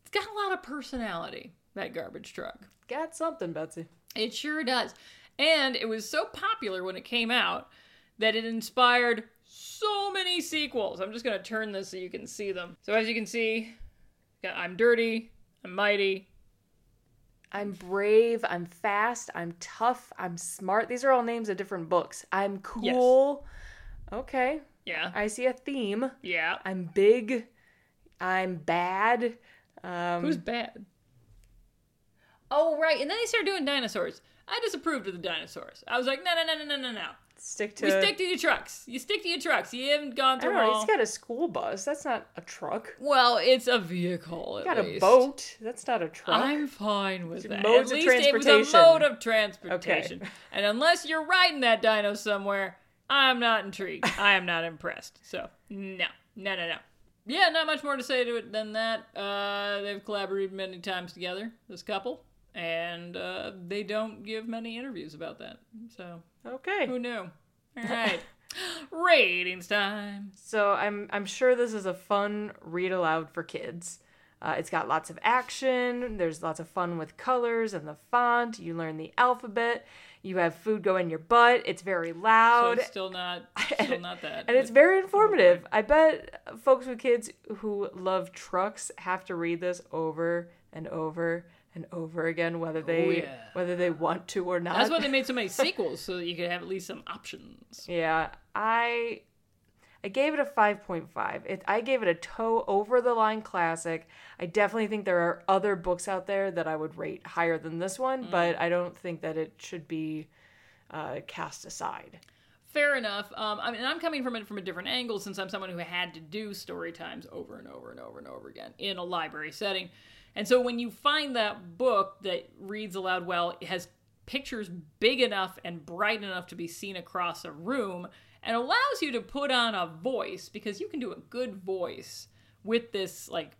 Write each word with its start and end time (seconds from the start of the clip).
it's 0.00 0.10
got 0.10 0.32
a 0.32 0.38
lot 0.38 0.52
of 0.52 0.62
personality. 0.62 1.52
That 1.74 1.92
garbage 1.92 2.32
truck. 2.32 2.66
Got 2.88 3.14
something, 3.14 3.52
Betsy. 3.52 3.86
It 4.16 4.32
sure 4.32 4.64
does. 4.64 4.94
And 5.38 5.76
it 5.76 5.88
was 5.88 6.08
so 6.08 6.24
popular 6.26 6.82
when 6.82 6.96
it 6.96 7.04
came 7.04 7.30
out 7.30 7.68
that 8.18 8.34
it 8.34 8.44
inspired 8.44 9.24
so 9.48 10.12
many 10.12 10.40
sequels. 10.40 11.00
I'm 11.00 11.12
just 11.12 11.24
going 11.24 11.36
to 11.36 11.42
turn 11.42 11.72
this 11.72 11.88
so 11.88 11.96
you 11.96 12.10
can 12.10 12.26
see 12.26 12.52
them. 12.52 12.76
So, 12.82 12.92
as 12.92 13.08
you 13.08 13.14
can 13.14 13.26
see, 13.26 13.74
I'm 14.44 14.76
dirty, 14.76 15.32
I'm 15.64 15.74
mighty. 15.74 16.28
I'm 17.50 17.72
brave, 17.72 18.44
I'm 18.46 18.66
fast, 18.66 19.30
I'm 19.34 19.54
tough, 19.58 20.12
I'm 20.18 20.36
smart. 20.36 20.86
These 20.86 21.02
are 21.02 21.10
all 21.10 21.22
names 21.22 21.48
of 21.48 21.56
different 21.56 21.88
books. 21.88 22.26
I'm 22.30 22.58
cool. 22.58 23.46
Okay. 24.12 24.60
Yeah. 24.84 25.10
I 25.14 25.28
see 25.28 25.46
a 25.46 25.54
theme. 25.54 26.10
Yeah. 26.22 26.58
I'm 26.64 26.90
big. 26.94 27.46
I'm 28.20 28.56
bad. 28.56 29.38
Um, 29.82 30.22
Who's 30.22 30.36
bad? 30.36 30.84
Oh, 32.50 32.78
right. 32.78 33.00
And 33.00 33.10
then 33.10 33.16
they 33.18 33.26
started 33.26 33.46
doing 33.46 33.64
dinosaurs. 33.64 34.20
I 34.46 34.60
disapproved 34.64 35.06
of 35.06 35.14
the 35.14 35.18
dinosaurs. 35.18 35.84
I 35.86 35.98
was 35.98 36.06
like, 36.06 36.22
no, 36.24 36.34
no, 36.34 36.44
no, 36.44 36.64
no, 36.64 36.76
no, 36.76 36.82
no, 36.82 36.92
no. 36.92 37.08
Stick 37.40 37.76
to. 37.76 37.84
We 37.86 37.90
stick 37.90 38.16
to 38.18 38.24
your 38.24 38.38
trucks. 38.38 38.84
You 38.86 38.98
stick 38.98 39.22
to 39.22 39.28
your 39.28 39.40
trucks. 39.40 39.72
You 39.72 39.90
haven't 39.92 40.14
gone 40.14 40.38
I 40.38 40.40
through 40.40 40.52
don't 40.52 40.66
know. 40.66 40.72
all. 40.72 40.80
He's 40.80 40.88
got 40.88 41.00
a 41.00 41.06
school 41.06 41.48
bus. 41.48 41.84
That's 41.84 42.04
not 42.04 42.26
a 42.36 42.40
truck. 42.40 42.94
Well, 43.00 43.38
it's 43.38 43.66
a 43.66 43.78
vehicle. 43.78 44.58
At 44.58 44.64
got 44.64 44.78
a 44.78 44.98
boat. 44.98 45.56
That's 45.60 45.86
not 45.86 46.02
a 46.02 46.08
truck. 46.08 46.36
I'm 46.40 46.66
fine 46.66 47.28
with 47.28 47.44
that. 47.48 47.62
modes 47.62 47.92
At 47.92 47.98
of 47.98 48.04
least 48.04 48.26
it 48.26 48.34
was 48.34 48.46
a 48.46 48.76
mode 48.76 49.02
of 49.02 49.20
transportation. 49.20 50.22
Okay. 50.22 50.30
And 50.52 50.66
unless 50.66 51.06
you're 51.06 51.24
riding 51.24 51.60
that 51.60 51.82
dino 51.82 52.14
somewhere, 52.14 52.78
I'm 53.10 53.40
not 53.40 53.64
intrigued. 53.64 54.06
I 54.18 54.34
am 54.34 54.46
not 54.46 54.64
impressed. 54.64 55.18
So 55.22 55.48
no, 55.70 56.04
no, 56.36 56.56
no, 56.56 56.68
no. 56.68 56.76
Yeah, 57.26 57.50
not 57.50 57.66
much 57.66 57.84
more 57.84 57.94
to 57.96 58.02
say 58.02 58.24
to 58.24 58.36
it 58.36 58.52
than 58.52 58.72
that. 58.72 59.06
Uh, 59.14 59.82
they've 59.82 60.02
collaborated 60.02 60.52
many 60.52 60.78
times 60.78 61.12
together, 61.12 61.52
this 61.68 61.82
couple, 61.82 62.22
and 62.58 63.16
uh, 63.16 63.52
they 63.68 63.84
don't 63.84 64.24
give 64.24 64.48
many 64.48 64.76
interviews 64.76 65.14
about 65.14 65.38
that. 65.38 65.58
So 65.96 66.22
Okay. 66.44 66.86
who 66.86 66.98
knew? 66.98 67.30
All 67.76 67.84
right, 67.84 68.20
ratings 68.90 69.66
time. 69.68 70.32
So 70.34 70.72
I'm 70.72 71.08
I'm 71.10 71.24
sure 71.26 71.54
this 71.54 71.72
is 71.72 71.86
a 71.86 71.94
fun 71.94 72.52
read 72.60 72.92
aloud 72.92 73.30
for 73.30 73.42
kids. 73.42 74.00
Uh, 74.40 74.54
it's 74.58 74.70
got 74.70 74.86
lots 74.88 75.10
of 75.10 75.18
action. 75.22 76.16
There's 76.16 76.42
lots 76.42 76.60
of 76.60 76.68
fun 76.68 76.96
with 76.98 77.16
colors 77.16 77.74
and 77.74 77.86
the 77.88 77.96
font. 78.10 78.58
You 78.60 78.74
learn 78.74 78.96
the 78.96 79.12
alphabet. 79.18 79.84
You 80.22 80.36
have 80.38 80.54
food 80.54 80.82
go 80.82 80.96
in 80.96 81.10
your 81.10 81.18
butt. 81.18 81.62
It's 81.66 81.82
very 81.82 82.12
So 82.12 82.18
loud. 82.18 82.78
it's 82.78 82.86
still 82.86 83.10
not, 83.10 83.48
still 83.82 83.98
not 84.00 84.22
that. 84.22 84.44
and 84.48 84.56
it's 84.56 84.70
very 84.70 84.98
informative. 85.00 85.66
I 85.72 85.82
bet 85.82 86.42
folks 86.62 86.86
with 86.86 86.98
kids 87.00 87.30
who 87.58 87.88
love 87.94 88.32
trucks 88.32 88.90
have 88.98 89.24
to 89.26 89.34
read 89.34 89.60
this 89.60 89.80
over 89.92 90.50
and 90.72 90.86
over 90.88 91.46
and 91.74 91.86
over 91.92 92.26
again, 92.26 92.60
whether 92.60 92.82
they 92.82 93.06
Oh, 93.06 93.10
yeah. 93.10 93.36
whether 93.52 93.76
they 93.76 93.90
want 93.90 94.26
to 94.28 94.44
or 94.50 94.60
not. 94.60 94.76
That's 94.78 94.90
why 94.90 95.00
they 95.00 95.08
made 95.08 95.26
so 95.26 95.32
many 95.32 95.48
sequels, 95.64 96.00
so 96.00 96.16
that 96.16 96.26
you 96.26 96.34
could 96.36 96.50
have 96.50 96.62
at 96.62 96.68
least 96.68 96.86
some 96.86 97.02
options. 97.06 97.84
Yeah, 97.88 98.30
I 98.54 99.22
I 100.04 100.08
gave 100.08 100.32
it 100.32 100.38
a 100.38 100.44
5.5. 100.44 101.44
It, 101.46 101.62
I 101.66 101.80
gave 101.80 102.02
it 102.02 102.08
a 102.08 102.14
toe 102.14 102.64
over 102.68 103.00
the 103.00 103.14
line 103.14 103.42
classic. 103.42 104.08
I 104.38 104.46
definitely 104.46 104.86
think 104.86 105.04
there 105.04 105.18
are 105.18 105.42
other 105.48 105.74
books 105.74 106.06
out 106.06 106.26
there 106.28 106.52
that 106.52 106.68
I 106.68 106.76
would 106.76 106.96
rate 106.96 107.26
higher 107.26 107.58
than 107.58 107.80
this 107.80 107.98
one, 107.98 108.26
Mm. 108.26 108.30
but 108.30 108.58
I 108.60 108.68
don't 108.68 108.96
think 108.96 109.22
that 109.22 109.36
it 109.36 109.54
should 109.58 109.88
be 109.88 110.28
uh, 110.92 111.16
cast 111.26 111.64
aside. 111.66 112.20
Fair 112.66 112.94
enough. 112.96 113.32
Um, 113.36 113.58
I 113.60 113.72
mean, 113.72 113.84
I'm 113.84 113.98
coming 113.98 114.22
from 114.22 114.36
it 114.36 114.46
from 114.46 114.56
a 114.58 114.60
different 114.60 114.88
angle 114.88 115.18
since 115.18 115.36
I'm 115.38 115.48
someone 115.48 115.70
who 115.70 115.78
had 115.78 116.14
to 116.14 116.20
do 116.20 116.54
story 116.54 116.92
times 116.92 117.26
over 117.32 117.58
and 117.58 117.66
over 117.66 117.90
and 117.90 117.98
over 117.98 118.18
and 118.20 118.28
over 118.28 118.48
again 118.48 118.72
in 118.78 118.98
a 118.98 119.04
library 119.04 119.50
setting. 119.50 119.88
And 120.38 120.46
so 120.46 120.60
when 120.60 120.78
you 120.78 120.92
find 120.92 121.34
that 121.34 121.76
book 121.76 122.18
that 122.22 122.48
reads 122.60 122.94
aloud 122.94 123.26
well, 123.26 123.58
it 123.60 123.66
has 123.66 123.88
pictures 124.24 124.70
big 125.00 125.20
enough 125.20 125.58
and 125.64 125.84
bright 125.84 126.22
enough 126.22 126.46
to 126.46 126.54
be 126.54 126.68
seen 126.68 126.94
across 126.94 127.44
a 127.44 127.50
room 127.50 128.06
and 128.44 128.54
allows 128.54 129.02
you 129.02 129.10
to 129.10 129.20
put 129.20 129.50
on 129.50 129.74
a 129.74 129.88
voice 129.88 130.48
because 130.48 130.78
you 130.78 130.86
can 130.86 131.00
do 131.00 131.10
a 131.10 131.18
good 131.28 131.56
voice 131.56 132.28
with 132.62 132.92
this 132.92 133.28
like 133.28 133.56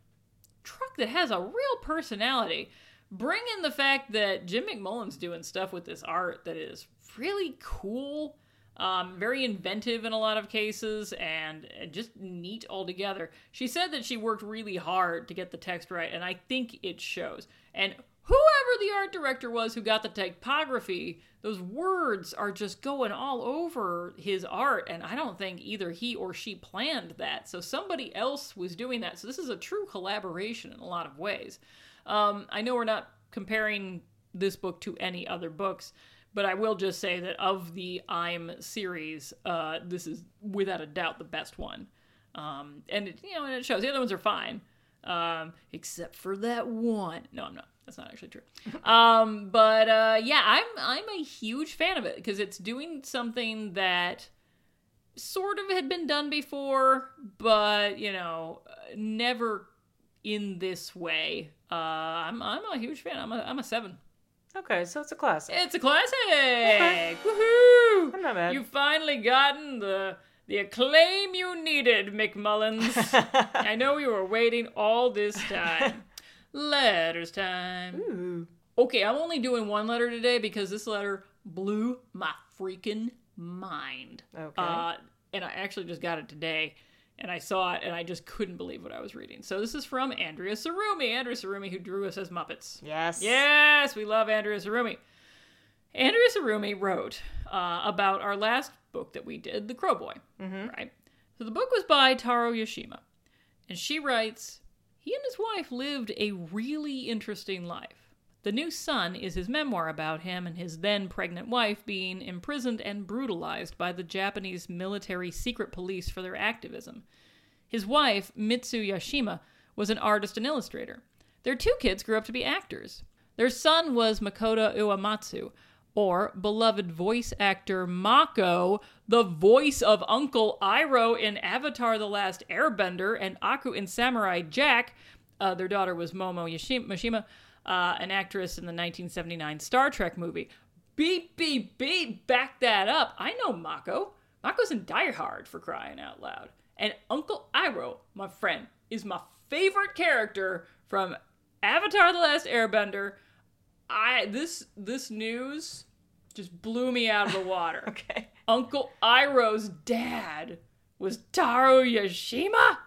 truck 0.63 0.97
that 0.99 1.09
has 1.09 1.33
a 1.33 1.41
real 1.41 1.77
personality. 1.83 2.71
Bring 3.11 3.43
in 3.57 3.63
the 3.63 3.73
fact 3.73 4.13
that 4.13 4.47
Jim 4.47 4.67
McMullen's 4.73 5.17
doing 5.17 5.43
stuff 5.43 5.73
with 5.73 5.85
this 5.85 6.05
art 6.05 6.45
that 6.45 6.57
is 6.57 6.87
really 7.17 7.57
cool, 7.59 8.37
um, 8.79 9.19
very 9.19 9.45
inventive 9.45 10.05
in 10.05 10.13
a 10.13 10.19
lot 10.19 10.37
of 10.37 10.49
cases, 10.49 11.13
and 11.15 11.67
just 11.91 12.17
neat 12.17 12.65
altogether. 12.71 13.31
She 13.53 13.67
said 13.67 13.89
that 13.89 14.05
she 14.05 14.17
worked 14.17 14.43
really 14.43 14.77
hard 14.77 15.29
to 15.29 15.35
get 15.35 15.51
the 15.51 15.57
text 15.57 15.91
right, 15.91 16.13
and 16.13 16.25
I 16.25 16.35
think 16.49 16.79
it 16.83 17.01
shows. 17.01 17.49
And 17.75 17.95
whoever 18.23 18.79
the 18.81 18.93
art 18.95 19.13
director 19.13 19.51
was 19.51 19.75
who 19.75 19.81
got 19.81 20.03
the 20.03 20.09
typography, 20.09 21.21
those 21.41 21.61
words 21.61 22.35
are 22.35 22.53
just 22.53 22.83
going 22.83 23.11
all 23.11 23.43
over 23.43 24.15
his 24.19 24.45
art, 24.45 24.89
and 24.91 25.03
I 25.03 25.17
don't 25.17 25.39
think 25.39 25.61
either 25.61 25.91
he 25.91 26.15
or 26.15 26.35
she 26.35 26.55
planned 26.55 27.15
that. 27.19 27.49
So 27.49 27.61
somebody 27.61 28.15
else 28.15 28.57
was 28.57 28.77
doing 28.77 29.01
that. 29.01 29.19
So 29.19 29.27
this 29.27 29.39
is 29.39 29.49
a 29.49 29.57
true 29.57 29.87
collaboration 29.87 30.73
in 30.73 30.81
a 30.81 30.87
lot 30.87 31.07
of 31.07 31.19
ways. 31.19 31.59
Um, 32.07 32.47
I 32.51 32.63
know 32.63 32.75
we're 32.75 32.85
not 32.85 33.11
comparing 33.31 34.03
this 34.35 34.57
book 34.57 34.81
to 34.83 34.97
any 34.99 35.27
other 35.27 35.51
books, 35.51 35.93
but 36.39 36.45
I 36.45 36.55
will 36.55 36.77
just 36.77 37.01
say 37.01 37.19
that 37.19 37.35
of 37.41 37.75
the 37.75 38.01
I'm 38.09 38.53
series, 38.61 39.35
uh, 39.45 39.81
this 39.85 40.07
is 40.07 40.23
without 40.41 40.81
a 40.81 40.87
doubt 40.87 41.19
the 41.19 41.25
best 41.25 41.59
one. 41.59 41.89
Um, 42.37 42.85
and 42.89 43.09
it, 43.09 43.19
you 43.25 43.35
know, 43.35 43.45
and 43.45 43.55
it 43.55 43.67
shows 43.67 43.83
the 43.83 43.89
other 43.89 43.99
ones 43.99 44.13
are 44.13 44.19
fine, 44.19 44.61
um, 45.03 45.53
except 45.73 46.15
for 46.15 46.37
that 46.37 46.69
one. 46.69 47.23
No, 47.33 47.43
I'm 47.43 47.57
not. 47.57 47.67
That's 47.85 47.99
not 47.99 48.13
actually 48.13 48.29
true. 48.29 48.43
Um, 48.85 49.51
but 49.51 49.89
uh, 49.89 50.21
yeah, 50.23 50.43
I'm 50.45 50.65
I'm 50.79 51.09
a 51.09 51.25
huge 51.25 51.75
fan 51.75 51.99
of 51.99 52.05
it 52.05 52.15
because 52.15 52.39
it's 52.39 52.57
doing 52.57 53.01
something 53.03 53.73
that 53.73 54.29
sort 55.17 55.59
of 55.59 55.69
had 55.71 55.89
been 55.89 56.07
done 56.07 56.31
before, 56.31 57.11
but 57.39 57.99
you 57.99 58.13
know, 58.13 58.63
never 58.97 59.67
in 60.23 60.61
this 60.61 60.95
way. 60.95 61.51
Uh, 61.69 61.75
I'm 61.75 62.41
I'm 62.45 62.63
a 62.73 62.79
huge 62.79 63.03
fan. 63.03 63.19
I'm 63.19 63.33
a 63.33 63.43
I'm 63.45 63.59
a 63.59 63.65
seven. 63.65 63.99
Okay, 64.57 64.85
so 64.85 65.01
it's 65.01 65.13
a 65.13 65.17
classic. 65.17 65.55
It's 65.59 65.75
a 65.75 65.79
classic. 65.79 67.19
Woohoo! 67.23 68.15
I'm 68.15 68.23
not 68.23 68.35
mad. 68.35 68.55
You've 68.55 68.67
finally 68.67 69.19
gotten 69.19 69.79
the 69.79 70.17
the 70.47 70.59
acclaim 70.59 71.35
you 71.35 71.63
needed, 71.63 72.15
McMullins. 72.15 72.95
I 73.55 73.75
know 73.75 73.99
you 73.99 74.09
were 74.09 74.25
waiting 74.25 74.69
all 74.77 75.11
this 75.11 75.37
time. 75.45 76.05
Letters 76.53 77.31
time. 77.31 77.97
Ooh. 77.97 78.47
Okay, 78.79 79.05
I'm 79.05 79.17
only 79.17 79.39
doing 79.39 79.69
one 79.69 79.87
letter 79.87 80.09
today 80.09 80.39
because 80.39 80.71
this 80.71 80.87
letter 80.87 81.25
blew 81.45 81.99
my 82.15 82.31
freaking 82.59 83.11
mind. 83.37 84.23
Okay. 84.37 84.53
Uh, 84.57 84.95
and 85.35 85.45
I 85.45 85.51
actually 85.51 85.85
just 85.85 86.01
got 86.01 86.19
it 86.19 86.29
today, 86.29 86.75
and 87.19 87.31
I 87.31 87.39
saw 87.39 87.75
it, 87.75 87.83
and 87.85 87.95
I 87.95 88.03
just 88.03 88.27
couldn't 88.27 88.57
believe 88.57 88.83
what 88.83 88.93
I 88.93 89.01
was 89.01 89.15
reading. 89.15 89.43
So 89.43 89.61
this 89.61 89.75
is 89.75 89.85
from 89.85 90.13
Andrea 90.13 90.55
Tsurumi. 90.55 91.11
Andrea 91.13 91.37
Tsurumi, 91.37 91.71
who 91.71 91.79
drew 91.79 92.07
us 92.07 92.17
as 92.19 92.31
Muppets. 92.31 92.81
Yes. 92.83 93.23
Yes, 93.23 93.95
we 93.95 94.05
love 94.05 94.29
Andrea 94.29 94.59
Tsurumi. 94.59 94.97
Andrea 95.95 96.29
Tsurumi 96.37 96.81
wrote 96.81 97.21
uh, 97.51 97.83
about 97.85 98.21
our 98.21 98.37
last 98.37 98.71
book 98.93 99.13
that 99.15 99.25
we 99.25 99.39
did, 99.39 99.69
The 99.69 99.75
Crow 99.75 99.95
Boy. 99.95 100.15
Right? 100.41 100.93
So 101.39 101.45
the 101.45 101.51
book 101.51 101.71
was 101.73 101.85
by 101.85 102.15
Taro 102.15 102.53
Yashima. 102.53 102.99
And 103.69 103.79
she 103.79 103.99
writes 103.99 104.61
He 104.99 105.15
and 105.15 105.23
his 105.25 105.39
wife 105.39 105.71
lived 105.73 106.13
a 106.17 106.33
really 106.33 107.01
interesting 107.09 107.65
life. 107.65 108.08
The 108.45 108.53
new 108.53 108.71
son 108.71 109.15
is 109.17 109.35
his 109.35 109.49
memoir 109.49 109.89
about 109.89 110.21
him 110.21 110.47
and 110.47 110.57
his 110.57 110.79
then 110.79 111.09
pregnant 111.09 111.49
wife 111.49 111.85
being 111.85 112.23
imprisoned 112.23 112.81
and 112.81 113.07
brutalized 113.07 113.77
by 113.77 113.93
the 113.93 114.03
Japanese 114.05 114.69
military 114.69 115.31
secret 115.31 115.73
police 115.73 116.09
for 116.09 116.23
their 116.23 116.37
activism. 116.37 117.03
His 117.69 117.85
wife, 117.85 118.33
Mitsu 118.37 118.83
Yashima, 118.83 119.41
was 119.77 119.91
an 119.91 119.99
artist 119.99 120.37
and 120.37 120.47
illustrator. 120.47 121.03
Their 121.43 121.57
two 121.57 121.75
kids 121.81 122.03
grew 122.03 122.17
up 122.17 122.25
to 122.27 122.33
be 122.33 122.45
actors. 122.45 123.03
Their 123.37 123.51
son 123.51 123.95
was 123.95 124.21
Makoto 124.21 124.75
Iwamatsu, 124.77 125.51
or 125.95 126.33
beloved 126.41 126.93
voice 126.93 127.33
actor 127.41 127.87
Mako, 127.87 128.81
the 129.09 129.25
voice 129.25 129.83
of 129.83 130.05
Uncle 130.07 130.59
Iroh 130.63 131.19
in 131.19 131.39
Avatar 131.39 131.99
The 131.99 132.09
Last 132.09 132.45
Airbender 132.49 133.17
and 133.21 133.37
Aku 133.43 133.73
in 133.73 133.87
Samurai 133.87 134.43
Jack. 134.43 134.95
Uh, 135.41 135.55
their 135.55 135.69
daughter 135.69 135.95
was 135.95 136.13
Momo 136.13 136.53
Yashim- 136.53 136.87
Mashima, 136.87 137.25
uh, 137.69 137.95
an 138.01 138.11
actress 138.11 138.59
in 138.59 138.65
the 138.65 138.71
1979 138.71 139.61
Star 139.61 139.91
Trek 139.91 140.17
movie. 140.17 140.49
Beep, 140.97 141.37
beep, 141.37 141.79
beep, 141.79 142.27
back 142.27 142.59
that 142.61 142.89
up. 142.89 143.15
I 143.19 143.35
know 143.35 143.53
Mako. 143.53 144.15
Mako's 144.43 144.73
in 144.73 144.85
Die 144.85 145.13
Hard 145.13 145.47
for 145.47 145.61
crying 145.61 146.01
out 146.01 146.21
loud. 146.21 146.49
And 146.79 146.95
Uncle 147.11 147.49
Iroh, 147.55 147.99
my 148.15 148.27
friend, 148.27 148.67
is 148.91 149.05
my 149.05 149.21
favorite 149.49 149.95
character 149.95 150.67
from 150.89 151.15
Avatar 151.63 152.13
The 152.13 152.19
Last 152.19 152.47
Airbender. 152.47 153.13
I 153.91 154.27
this 154.27 154.67
this 154.77 155.11
news 155.11 155.85
just 156.35 156.63
blew 156.63 156.91
me 156.91 157.11
out 157.11 157.27
of 157.29 157.33
the 157.33 157.41
water. 157.49 157.85
Okay. 157.89 158.29
Uncle 158.47 158.91
Iroh's 159.03 159.69
dad 159.69 160.59
was 160.99 161.19
Taro 161.33 161.83
Yashima? 161.83 162.79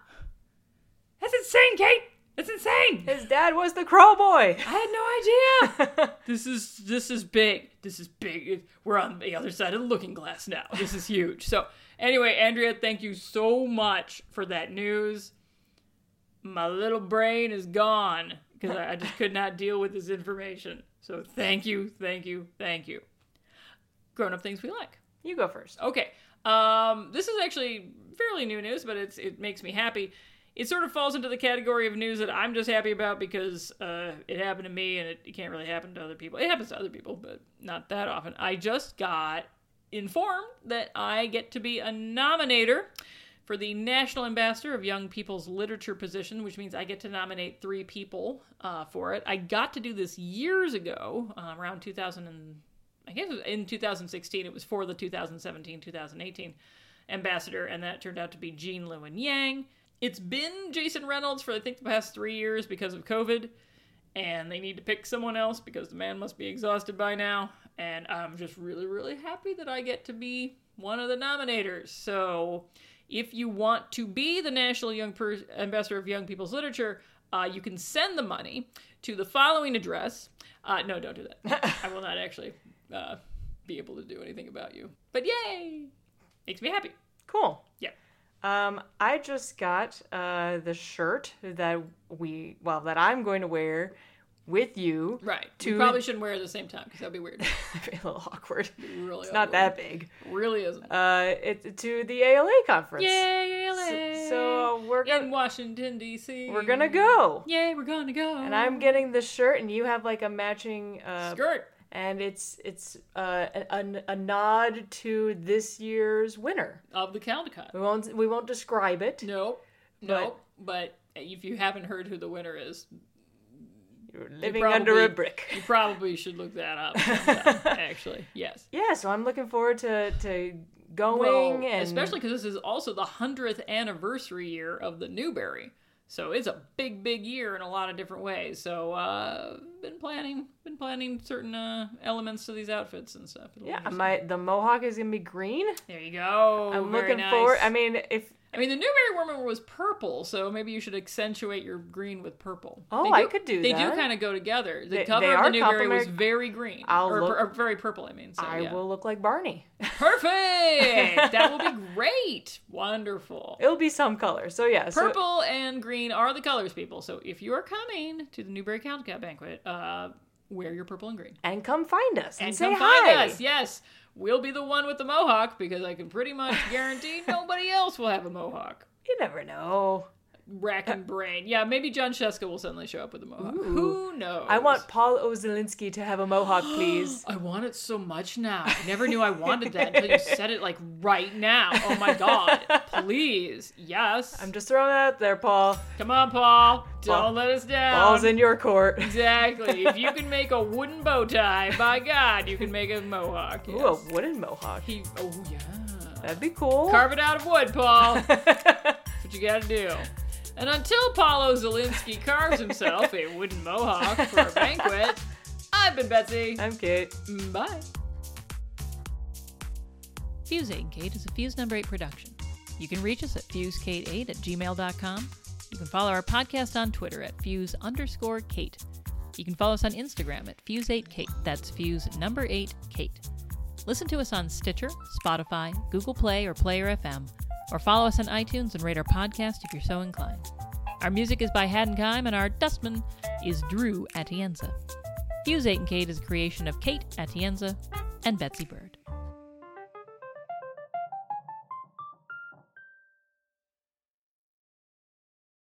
That's 1.20 1.34
insane, 1.34 1.76
Kate. 1.76 2.02
That's 2.36 2.48
insane. 2.48 3.04
His 3.06 3.26
dad 3.26 3.54
was 3.54 3.74
the 3.74 3.84
Crow 3.84 4.14
Boy. 4.16 4.56
I 4.58 5.68
had 5.68 5.88
no 5.88 5.96
idea. 5.98 6.14
this 6.26 6.46
is 6.46 6.78
this 6.78 7.10
is 7.10 7.24
big. 7.24 7.70
This 7.82 8.00
is 8.00 8.08
big. 8.08 8.64
We're 8.84 8.98
on 8.98 9.18
the 9.18 9.36
other 9.36 9.50
side 9.50 9.74
of 9.74 9.82
the 9.82 9.86
looking 9.86 10.14
glass 10.14 10.48
now. 10.48 10.64
This 10.78 10.94
is 10.94 11.06
huge. 11.06 11.46
So 11.46 11.66
anyway, 11.98 12.36
Andrea, 12.36 12.74
thank 12.74 13.02
you 13.02 13.14
so 13.14 13.66
much 13.66 14.22
for 14.30 14.46
that 14.46 14.72
news. 14.72 15.32
My 16.42 16.68
little 16.68 17.00
brain 17.00 17.52
is 17.52 17.66
gone 17.66 18.34
because 18.58 18.76
I 18.76 18.92
I 18.92 18.96
just 18.96 19.16
could 19.16 19.34
not 19.34 19.58
deal 19.58 19.78
with 19.78 19.92
this 19.92 20.08
information. 20.08 20.82
So 21.00 21.22
thank 21.36 21.66
you, 21.66 21.90
thank 22.00 22.24
you, 22.24 22.46
thank 22.58 22.88
you. 22.88 23.02
Grown 24.14 24.32
up 24.32 24.42
things 24.42 24.62
we 24.62 24.70
like. 24.70 24.98
You 25.22 25.36
go 25.36 25.48
first. 25.48 25.80
Okay. 25.80 26.12
Um, 26.44 27.10
this 27.12 27.28
is 27.28 27.34
actually 27.44 27.92
fairly 28.16 28.46
new 28.46 28.60
news, 28.62 28.84
but 28.84 28.96
it's 28.96 29.18
it 29.18 29.38
makes 29.38 29.62
me 29.62 29.70
happy. 29.70 30.12
It 30.54 30.68
sort 30.68 30.84
of 30.84 30.92
falls 30.92 31.14
into 31.14 31.28
the 31.28 31.36
category 31.36 31.86
of 31.86 31.96
news 31.96 32.18
that 32.18 32.30
I'm 32.30 32.52
just 32.52 32.68
happy 32.68 32.90
about 32.90 33.18
because 33.18 33.72
uh, 33.80 34.12
it 34.28 34.38
happened 34.38 34.64
to 34.64 34.70
me 34.70 34.98
and 34.98 35.08
it, 35.08 35.34
can't 35.34 35.50
really 35.50 35.66
happen 35.66 35.94
to 35.94 36.02
other 36.02 36.14
people. 36.14 36.38
It 36.38 36.48
happens 36.48 36.68
to 36.68 36.78
other 36.78 36.90
people, 36.90 37.16
but 37.16 37.40
not 37.60 37.88
that 37.88 38.08
often. 38.08 38.34
I 38.38 38.56
just 38.56 38.98
got 38.98 39.44
informed 39.92 40.46
that 40.66 40.90
I 40.94 41.26
get 41.26 41.50
to 41.52 41.60
be 41.60 41.78
a 41.78 41.88
nominator 41.88 42.84
for 43.44 43.56
the 43.56 43.74
National 43.74 44.26
Ambassador 44.26 44.74
of 44.74 44.84
Young 44.84 45.08
People's 45.08 45.48
Literature 45.48 45.94
position, 45.94 46.42
which 46.42 46.58
means 46.58 46.74
I 46.74 46.84
get 46.84 47.00
to 47.00 47.08
nominate 47.08 47.60
three 47.60 47.84
people 47.84 48.42
uh, 48.60 48.84
for 48.84 49.14
it. 49.14 49.22
I 49.26 49.36
got 49.36 49.72
to 49.72 49.80
do 49.80 49.94
this 49.94 50.18
years 50.18 50.74
ago, 50.74 51.32
uh, 51.36 51.54
around 51.58 51.80
2000 51.80 52.28
and 52.28 52.56
I 53.08 53.12
guess 53.12 53.28
in 53.46 53.66
2016. 53.66 54.46
It 54.46 54.52
was 54.52 54.64
for 54.64 54.86
the 54.86 54.94
2017-2018 54.94 56.54
ambassador, 57.08 57.66
and 57.66 57.82
that 57.82 58.00
turned 58.00 58.18
out 58.18 58.32
to 58.32 58.38
be 58.38 58.50
Gene 58.50 58.84
Luen 58.84 59.12
Yang. 59.14 59.66
It's 60.02 60.18
been 60.18 60.72
Jason 60.72 61.06
Reynolds 61.06 61.42
for 61.42 61.52
I 61.52 61.60
think 61.60 61.78
the 61.78 61.84
past 61.84 62.12
three 62.12 62.34
years 62.34 62.66
because 62.66 62.92
of 62.92 63.04
COVID, 63.04 63.48
and 64.16 64.50
they 64.50 64.58
need 64.58 64.76
to 64.76 64.82
pick 64.82 65.06
someone 65.06 65.36
else 65.36 65.60
because 65.60 65.88
the 65.88 65.94
man 65.94 66.18
must 66.18 66.36
be 66.36 66.48
exhausted 66.48 66.98
by 66.98 67.14
now. 67.14 67.50
And 67.78 68.08
I'm 68.08 68.36
just 68.36 68.56
really, 68.56 68.84
really 68.84 69.14
happy 69.14 69.54
that 69.54 69.68
I 69.68 69.80
get 69.80 70.04
to 70.06 70.12
be 70.12 70.56
one 70.74 70.98
of 70.98 71.08
the 71.08 71.16
nominators. 71.16 71.88
So, 71.90 72.64
if 73.08 73.32
you 73.32 73.48
want 73.48 73.92
to 73.92 74.08
be 74.08 74.40
the 74.40 74.50
National 74.50 74.92
Young 74.92 75.12
per- 75.12 75.38
Ambassador 75.56 75.98
of 75.98 76.08
Young 76.08 76.26
People's 76.26 76.52
Literature, 76.52 77.00
uh, 77.32 77.48
you 77.50 77.60
can 77.60 77.78
send 77.78 78.18
the 78.18 78.22
money 78.24 78.68
to 79.02 79.14
the 79.14 79.24
following 79.24 79.76
address. 79.76 80.30
Uh, 80.64 80.82
no, 80.82 80.98
don't 80.98 81.14
do 81.14 81.28
that. 81.44 81.76
I 81.84 81.88
will 81.94 82.02
not 82.02 82.18
actually 82.18 82.52
uh, 82.92 83.16
be 83.68 83.78
able 83.78 83.94
to 83.94 84.02
do 84.02 84.20
anything 84.20 84.48
about 84.48 84.74
you. 84.74 84.90
But 85.12 85.26
yay! 85.26 85.86
Makes 86.48 86.60
me 86.60 86.70
happy. 86.70 86.90
Cool. 87.28 87.62
Yeah. 87.78 87.90
Um, 88.42 88.80
I 89.00 89.18
just 89.18 89.56
got 89.56 90.00
uh, 90.10 90.58
the 90.58 90.74
shirt 90.74 91.32
that 91.42 91.80
we, 92.08 92.56
well, 92.62 92.80
that 92.82 92.98
I'm 92.98 93.22
going 93.22 93.42
to 93.42 93.46
wear 93.46 93.94
with 94.46 94.76
you. 94.76 95.20
Right. 95.22 95.46
To 95.60 95.70
you 95.70 95.76
probably 95.76 96.00
shouldn't 96.02 96.20
wear 96.20 96.32
it 96.32 96.36
at 96.36 96.42
the 96.42 96.48
same 96.48 96.66
time 96.66 96.82
because 96.84 97.00
that'd 97.00 97.12
be 97.12 97.20
weird. 97.20 97.38
be 97.90 97.92
a 97.92 97.94
little 98.04 98.22
awkward. 98.26 98.68
really 98.98 99.22
It's 99.22 99.32
not 99.32 99.52
that 99.52 99.76
big. 99.76 100.08
Really 100.28 100.64
isn't. 100.64 100.90
Uh, 100.90 101.34
it 101.42 101.76
to 101.78 102.04
the 102.04 102.22
ALA 102.22 102.50
conference. 102.66 103.04
Yay, 103.04 103.70
So, 103.74 104.28
so 104.28 104.76
uh, 104.76 104.88
we're 104.88 105.02
in 105.02 105.08
gonna 105.08 105.28
Washington 105.28 105.98
D.C. 105.98 106.50
we're 106.50 106.64
gonna 106.64 106.88
go, 106.88 107.44
Yay, 107.46 107.74
we're 107.76 107.84
gonna 107.84 108.12
go. 108.12 108.38
and 108.38 108.54
I'm 108.54 108.78
getting 108.78 109.12
the 109.12 109.22
shirt, 109.22 109.60
and 109.60 109.70
you 109.70 109.84
have 109.84 110.04
like 110.04 110.22
a 110.22 110.28
matching 110.28 111.00
uh, 111.02 111.32
skirt. 111.32 111.68
And 111.94 112.22
it's 112.22 112.58
it's 112.64 112.96
uh, 113.14 113.46
a, 113.70 114.02
a, 114.08 114.16
nod 114.16 114.90
to 114.90 115.36
this 115.38 115.78
year's 115.78 116.38
winner. 116.38 116.82
of 116.94 117.12
the 117.12 117.20
Caldecott. 117.20 117.74
We 117.74 117.80
won't 117.80 118.16
we 118.16 118.26
won't 118.26 118.46
describe 118.46 119.02
it. 119.02 119.22
Nope. 119.22 119.62
Nope. 120.00 120.40
But 120.58 120.98
if 121.14 121.44
you 121.44 121.56
haven't 121.58 121.84
heard 121.84 122.08
who 122.08 122.16
the 122.16 122.28
winner 122.28 122.56
is, 122.56 122.86
You're 124.12 124.30
living 124.30 124.62
probably- 124.62 124.80
under 124.80 125.04
a 125.04 125.08
brick. 125.10 125.42
you 125.54 125.60
probably 125.62 126.16
should 126.16 126.38
look 126.38 126.54
that 126.54 126.78
up. 126.78 126.98
sometime, 126.98 127.60
actually, 127.78 128.24
yes. 128.32 128.64
Yeah, 128.72 128.94
so 128.94 129.10
I'm 129.10 129.24
looking 129.24 129.48
forward 129.48 129.78
to 129.78 130.12
to 130.22 130.54
going 130.94 131.18
Well, 131.20 131.54
and 131.72 131.82
especially 131.82 132.20
because 132.20 132.42
this 132.42 132.50
is 132.50 132.56
also 132.56 132.94
the 132.94 133.04
hundredth 133.04 133.60
anniversary 133.68 134.48
year 134.48 134.76
of 134.76 134.98
the 134.98 135.08
Newbery, 135.08 135.72
so 136.12 136.32
it's 136.32 136.46
a 136.46 136.60
big, 136.76 137.02
big 137.02 137.24
year 137.24 137.56
in 137.56 137.62
a 137.62 137.70
lot 137.70 137.88
of 137.88 137.96
different 137.96 138.22
ways. 138.22 138.60
So, 138.60 138.92
uh, 138.92 139.56
been 139.80 139.98
planning, 139.98 140.44
been 140.62 140.76
planning 140.76 141.18
certain 141.24 141.54
uh, 141.54 141.88
elements 142.02 142.44
to 142.44 142.52
these 142.52 142.68
outfits 142.68 143.14
and 143.14 143.26
stuff. 143.26 143.48
It'll 143.56 143.66
yeah, 143.66 143.88
my 143.90 144.22
the 144.26 144.36
mohawk 144.36 144.82
is 144.82 144.98
gonna 144.98 145.08
be 145.08 145.18
green. 145.18 145.64
There 145.88 145.98
you 145.98 146.12
go. 146.12 146.70
I'm 146.74 146.92
Very 146.92 147.08
looking 147.08 147.16
nice. 147.16 147.30
forward. 147.30 147.56
I 147.62 147.70
mean, 147.70 148.02
if 148.10 148.30
I 148.54 148.58
mean, 148.58 148.68
the 148.68 148.76
Newbery 148.76 149.14
woman 149.16 149.44
was 149.46 149.60
purple, 149.60 150.24
so 150.24 150.50
maybe 150.50 150.72
you 150.72 150.80
should 150.80 150.94
accentuate 150.94 151.62
your 151.62 151.78
green 151.78 152.22
with 152.22 152.38
purple. 152.38 152.84
Oh, 152.92 153.04
They 153.04 153.10
I 153.10 153.24
could 153.24 153.46
do 153.46 153.56
that. 153.56 153.62
They 153.62 153.72
that. 153.72 153.90
do 153.94 153.96
kind 153.98 154.12
of 154.12 154.20
go 154.20 154.32
together. 154.34 154.82
The 154.84 154.96
They- 154.98 155.04
cover 155.04 155.26
they 155.26 155.32
of 155.34 155.44
the 155.44 155.50
Newbery 155.50 155.88
was 155.88 156.06
very 156.06 156.50
green, 156.50 156.84
I'll 156.86 157.08
or, 157.08 157.22
look- 157.22 157.40
or 157.40 157.46
very 157.46 157.76
purple. 157.76 158.04
I 158.04 158.12
mean, 158.12 158.34
so, 158.34 158.42
I 158.44 158.58
yeah. 158.60 158.72
will 158.74 158.86
look 158.86 159.06
like 159.06 159.22
Barney, 159.22 159.66
Perfect. 159.80 161.32
that 161.32 161.48
will 161.50 161.58
be 161.58 161.86
great. 161.94 162.60
Wonderful. 162.68 163.56
it'll 163.60 163.76
be 163.76 163.88
some 163.88 164.16
color. 164.16 164.50
So 164.50 164.66
yeah, 164.66 164.88
so- 164.90 165.00
Purple 165.06 165.42
and 165.42 165.82
green 165.82 166.12
are 166.12 166.34
the 166.34 166.40
colors, 166.40 166.72
people. 166.72 167.00
So 167.02 167.20
if 167.24 167.42
you 167.42 167.52
are 167.54 167.62
coming 167.62 168.26
to 168.32 168.42
the 168.44 168.50
Newbery 168.50 168.80
Caldecott 168.80 169.20
banquet, 169.20 169.62
uh, 169.66 170.10
wear 170.50 170.74
your 170.74 170.84
purple 170.84 171.08
and 171.08 171.16
green. 171.16 171.36
and 171.44 171.64
come 171.64 171.84
find 171.86 172.18
us 172.18 172.38
and, 172.38 172.48
And 172.48 172.56
say 172.56 172.66
come 172.66 172.74
hi. 172.78 173.14
find 173.14 173.30
us. 173.30 173.40
Yes, 173.40 173.80
we'll 174.14 174.40
be 174.40 174.50
the 174.50 174.64
one 174.64 174.86
with 174.86 174.98
the 174.98 175.04
mohawk 175.04 175.58
because 175.58 175.82
I 175.82 175.94
can 175.94 176.08
pretty 176.08 176.32
much 176.32 176.56
guarantee 176.70 177.22
nobody 177.26 177.70
else 177.70 177.98
will 177.98 178.08
have 178.08 178.26
a 178.26 178.30
mohawk. 178.30 178.86
You 179.08 179.16
never 179.20 179.44
know. 179.44 180.06
Racking 180.60 181.04
brain. 181.04 181.44
Yeah, 181.46 181.64
maybe 181.64 181.90
Jon 181.90 182.12
Scieszka 182.12 182.48
will 182.48 182.58
suddenly 182.58 182.86
show 182.86 183.02
up 183.02 183.12
with 183.12 183.22
a 183.22 183.26
mohawk. 183.26 183.54
Who 183.54 184.16
knows? 184.16 184.46
I 184.48 184.58
want 184.58 184.86
Paul 184.86 185.18
O. 185.18 185.30
Zelinsky 185.30 185.92
to 185.94 186.04
have 186.04 186.20
a 186.20 186.26
mohawk, 186.26 186.62
please. 186.74 187.24
I 187.26 187.36
want 187.36 187.64
it 187.64 187.74
so 187.74 187.96
much 187.96 188.36
now. 188.36 188.64
I 188.66 188.76
never 188.86 189.08
knew 189.08 189.22
I 189.22 189.30
wanted 189.30 189.72
that 189.72 189.94
until 189.94 190.10
you 190.10 190.18
said 190.18 190.50
it 190.50 190.60
like 190.60 190.76
right 191.00 191.34
now. 191.34 191.70
Oh 191.72 191.96
my 191.96 192.14
god. 192.14 192.60
Please. 193.04 193.72
Yes. 193.76 194.40
I'm 194.42 194.52
just 194.52 194.68
throwing 194.68 194.88
that 194.88 195.14
out 195.14 195.18
there, 195.18 195.36
Paul. 195.36 195.78
Come 195.98 196.10
on, 196.10 196.30
Paul. 196.30 196.86
Don't 197.00 197.14
Paul- 197.16 197.32
let 197.32 197.50
us 197.50 197.64
down. 197.64 198.00
Ball's 198.00 198.24
in 198.24 198.36
your 198.36 198.56
court. 198.56 198.98
Exactly. 199.02 199.86
if 199.86 199.96
you 199.96 200.12
can 200.12 200.28
make 200.28 200.50
a 200.50 200.62
wooden 200.62 201.02
bow 201.02 201.24
tie, 201.24 201.74
by 201.76 201.98
God, 201.98 202.48
you 202.48 202.58
can 202.58 202.70
make 202.70 202.90
a 202.90 203.00
mohawk. 203.00 203.66
Ooh, 203.68 203.78
a 203.78 203.94
wooden 204.12 204.38
mohawk. 204.40 204.82
He, 204.82 205.02
oh 205.18 205.30
yeah. 205.50 205.58
That'd 206.22 206.38
be 206.38 206.50
cool. 206.50 206.90
Carve 206.90 207.12
it 207.12 207.18
out 207.18 207.36
of 207.36 207.46
wood, 207.46 207.72
Paul. 207.72 208.14
That's 208.28 209.24
what 209.24 209.34
you 209.34 209.40
gotta 209.40 209.66
do. 209.66 209.90
And 210.56 210.68
until 210.68 211.12
Paul 211.14 211.50
O. 211.50 211.54
Zelinsky 211.54 212.22
carves 212.24 212.60
himself 212.60 213.12
a 213.14 213.26
wooden 213.28 213.62
mohawk 213.64 214.18
for 214.28 214.40
a 214.40 214.52
banquet, 214.52 215.20
I've 215.72 215.96
been 215.96 216.08
Betsy. 216.08 216.56
I'm 216.58 216.76
Kate. 216.76 217.14
Bye. 217.52 217.80
Fuse 220.44 220.70
8 220.70 220.80
and 220.80 220.90
Kate 220.90 221.14
is 221.16 221.24
a 221.24 221.32
Fuse 221.32 221.56
number 221.56 221.76
8 221.76 221.86
production. 221.86 222.30
You 222.78 222.86
can 222.86 223.00
reach 223.00 223.22
us 223.22 223.36
at 223.36 223.42
fusekate8 223.44 224.28
at 224.28 224.36
gmail.com. 224.36 225.28
You 225.70 225.78
can 225.78 225.86
follow 225.86 226.10
our 226.10 226.22
podcast 226.22 226.78
on 226.78 226.92
Twitter 226.92 227.22
at 227.22 227.40
fuse 227.40 227.74
underscore 227.80 228.40
Kate. 228.40 228.76
You 229.36 229.44
can 229.44 229.54
follow 229.54 229.72
us 229.72 229.84
on 229.84 229.92
Instagram 229.92 230.48
at 230.48 230.62
fuse8kate. 230.66 231.30
That's 231.44 231.70
fuse 231.70 232.14
number 232.18 232.46
8 232.50 232.74
Kate. 232.90 233.18
Listen 233.86 234.06
to 234.08 234.18
us 234.18 234.32
on 234.32 234.48
Stitcher, 234.48 234.90
Spotify, 235.24 235.72
Google 235.90 236.14
Play, 236.14 236.46
or 236.46 236.54
Player 236.54 236.96
FM, 236.96 237.28
or 237.72 237.78
follow 237.78 238.06
us 238.06 238.20
on 238.20 238.26
iTunes 238.26 238.74
and 238.74 238.82
rate 238.82 238.98
our 238.98 239.04
podcast 239.04 239.64
if 239.64 239.72
you're 239.72 239.82
so 239.82 240.00
inclined. 240.00 240.46
Our 241.02 241.10
music 241.10 241.42
is 241.42 241.50
by 241.52 241.66
Haddon 241.66 241.96
Kime, 241.96 242.26
and 242.26 242.34
our 242.36 242.48
dustman 242.48 243.02
is 243.44 243.62
Drew 243.70 244.06
Atienza. 244.14 244.70
Fuse 245.44 245.66
8 245.66 245.78
and 245.80 245.88
Kate 245.88 246.08
is 246.08 246.18
a 246.18 246.22
creation 246.22 246.68
of 246.68 246.80
Kate 246.80 247.04
Atienza 247.18 247.76
and 248.24 248.38
Betsy 248.38 248.64
Bird. 248.64 248.91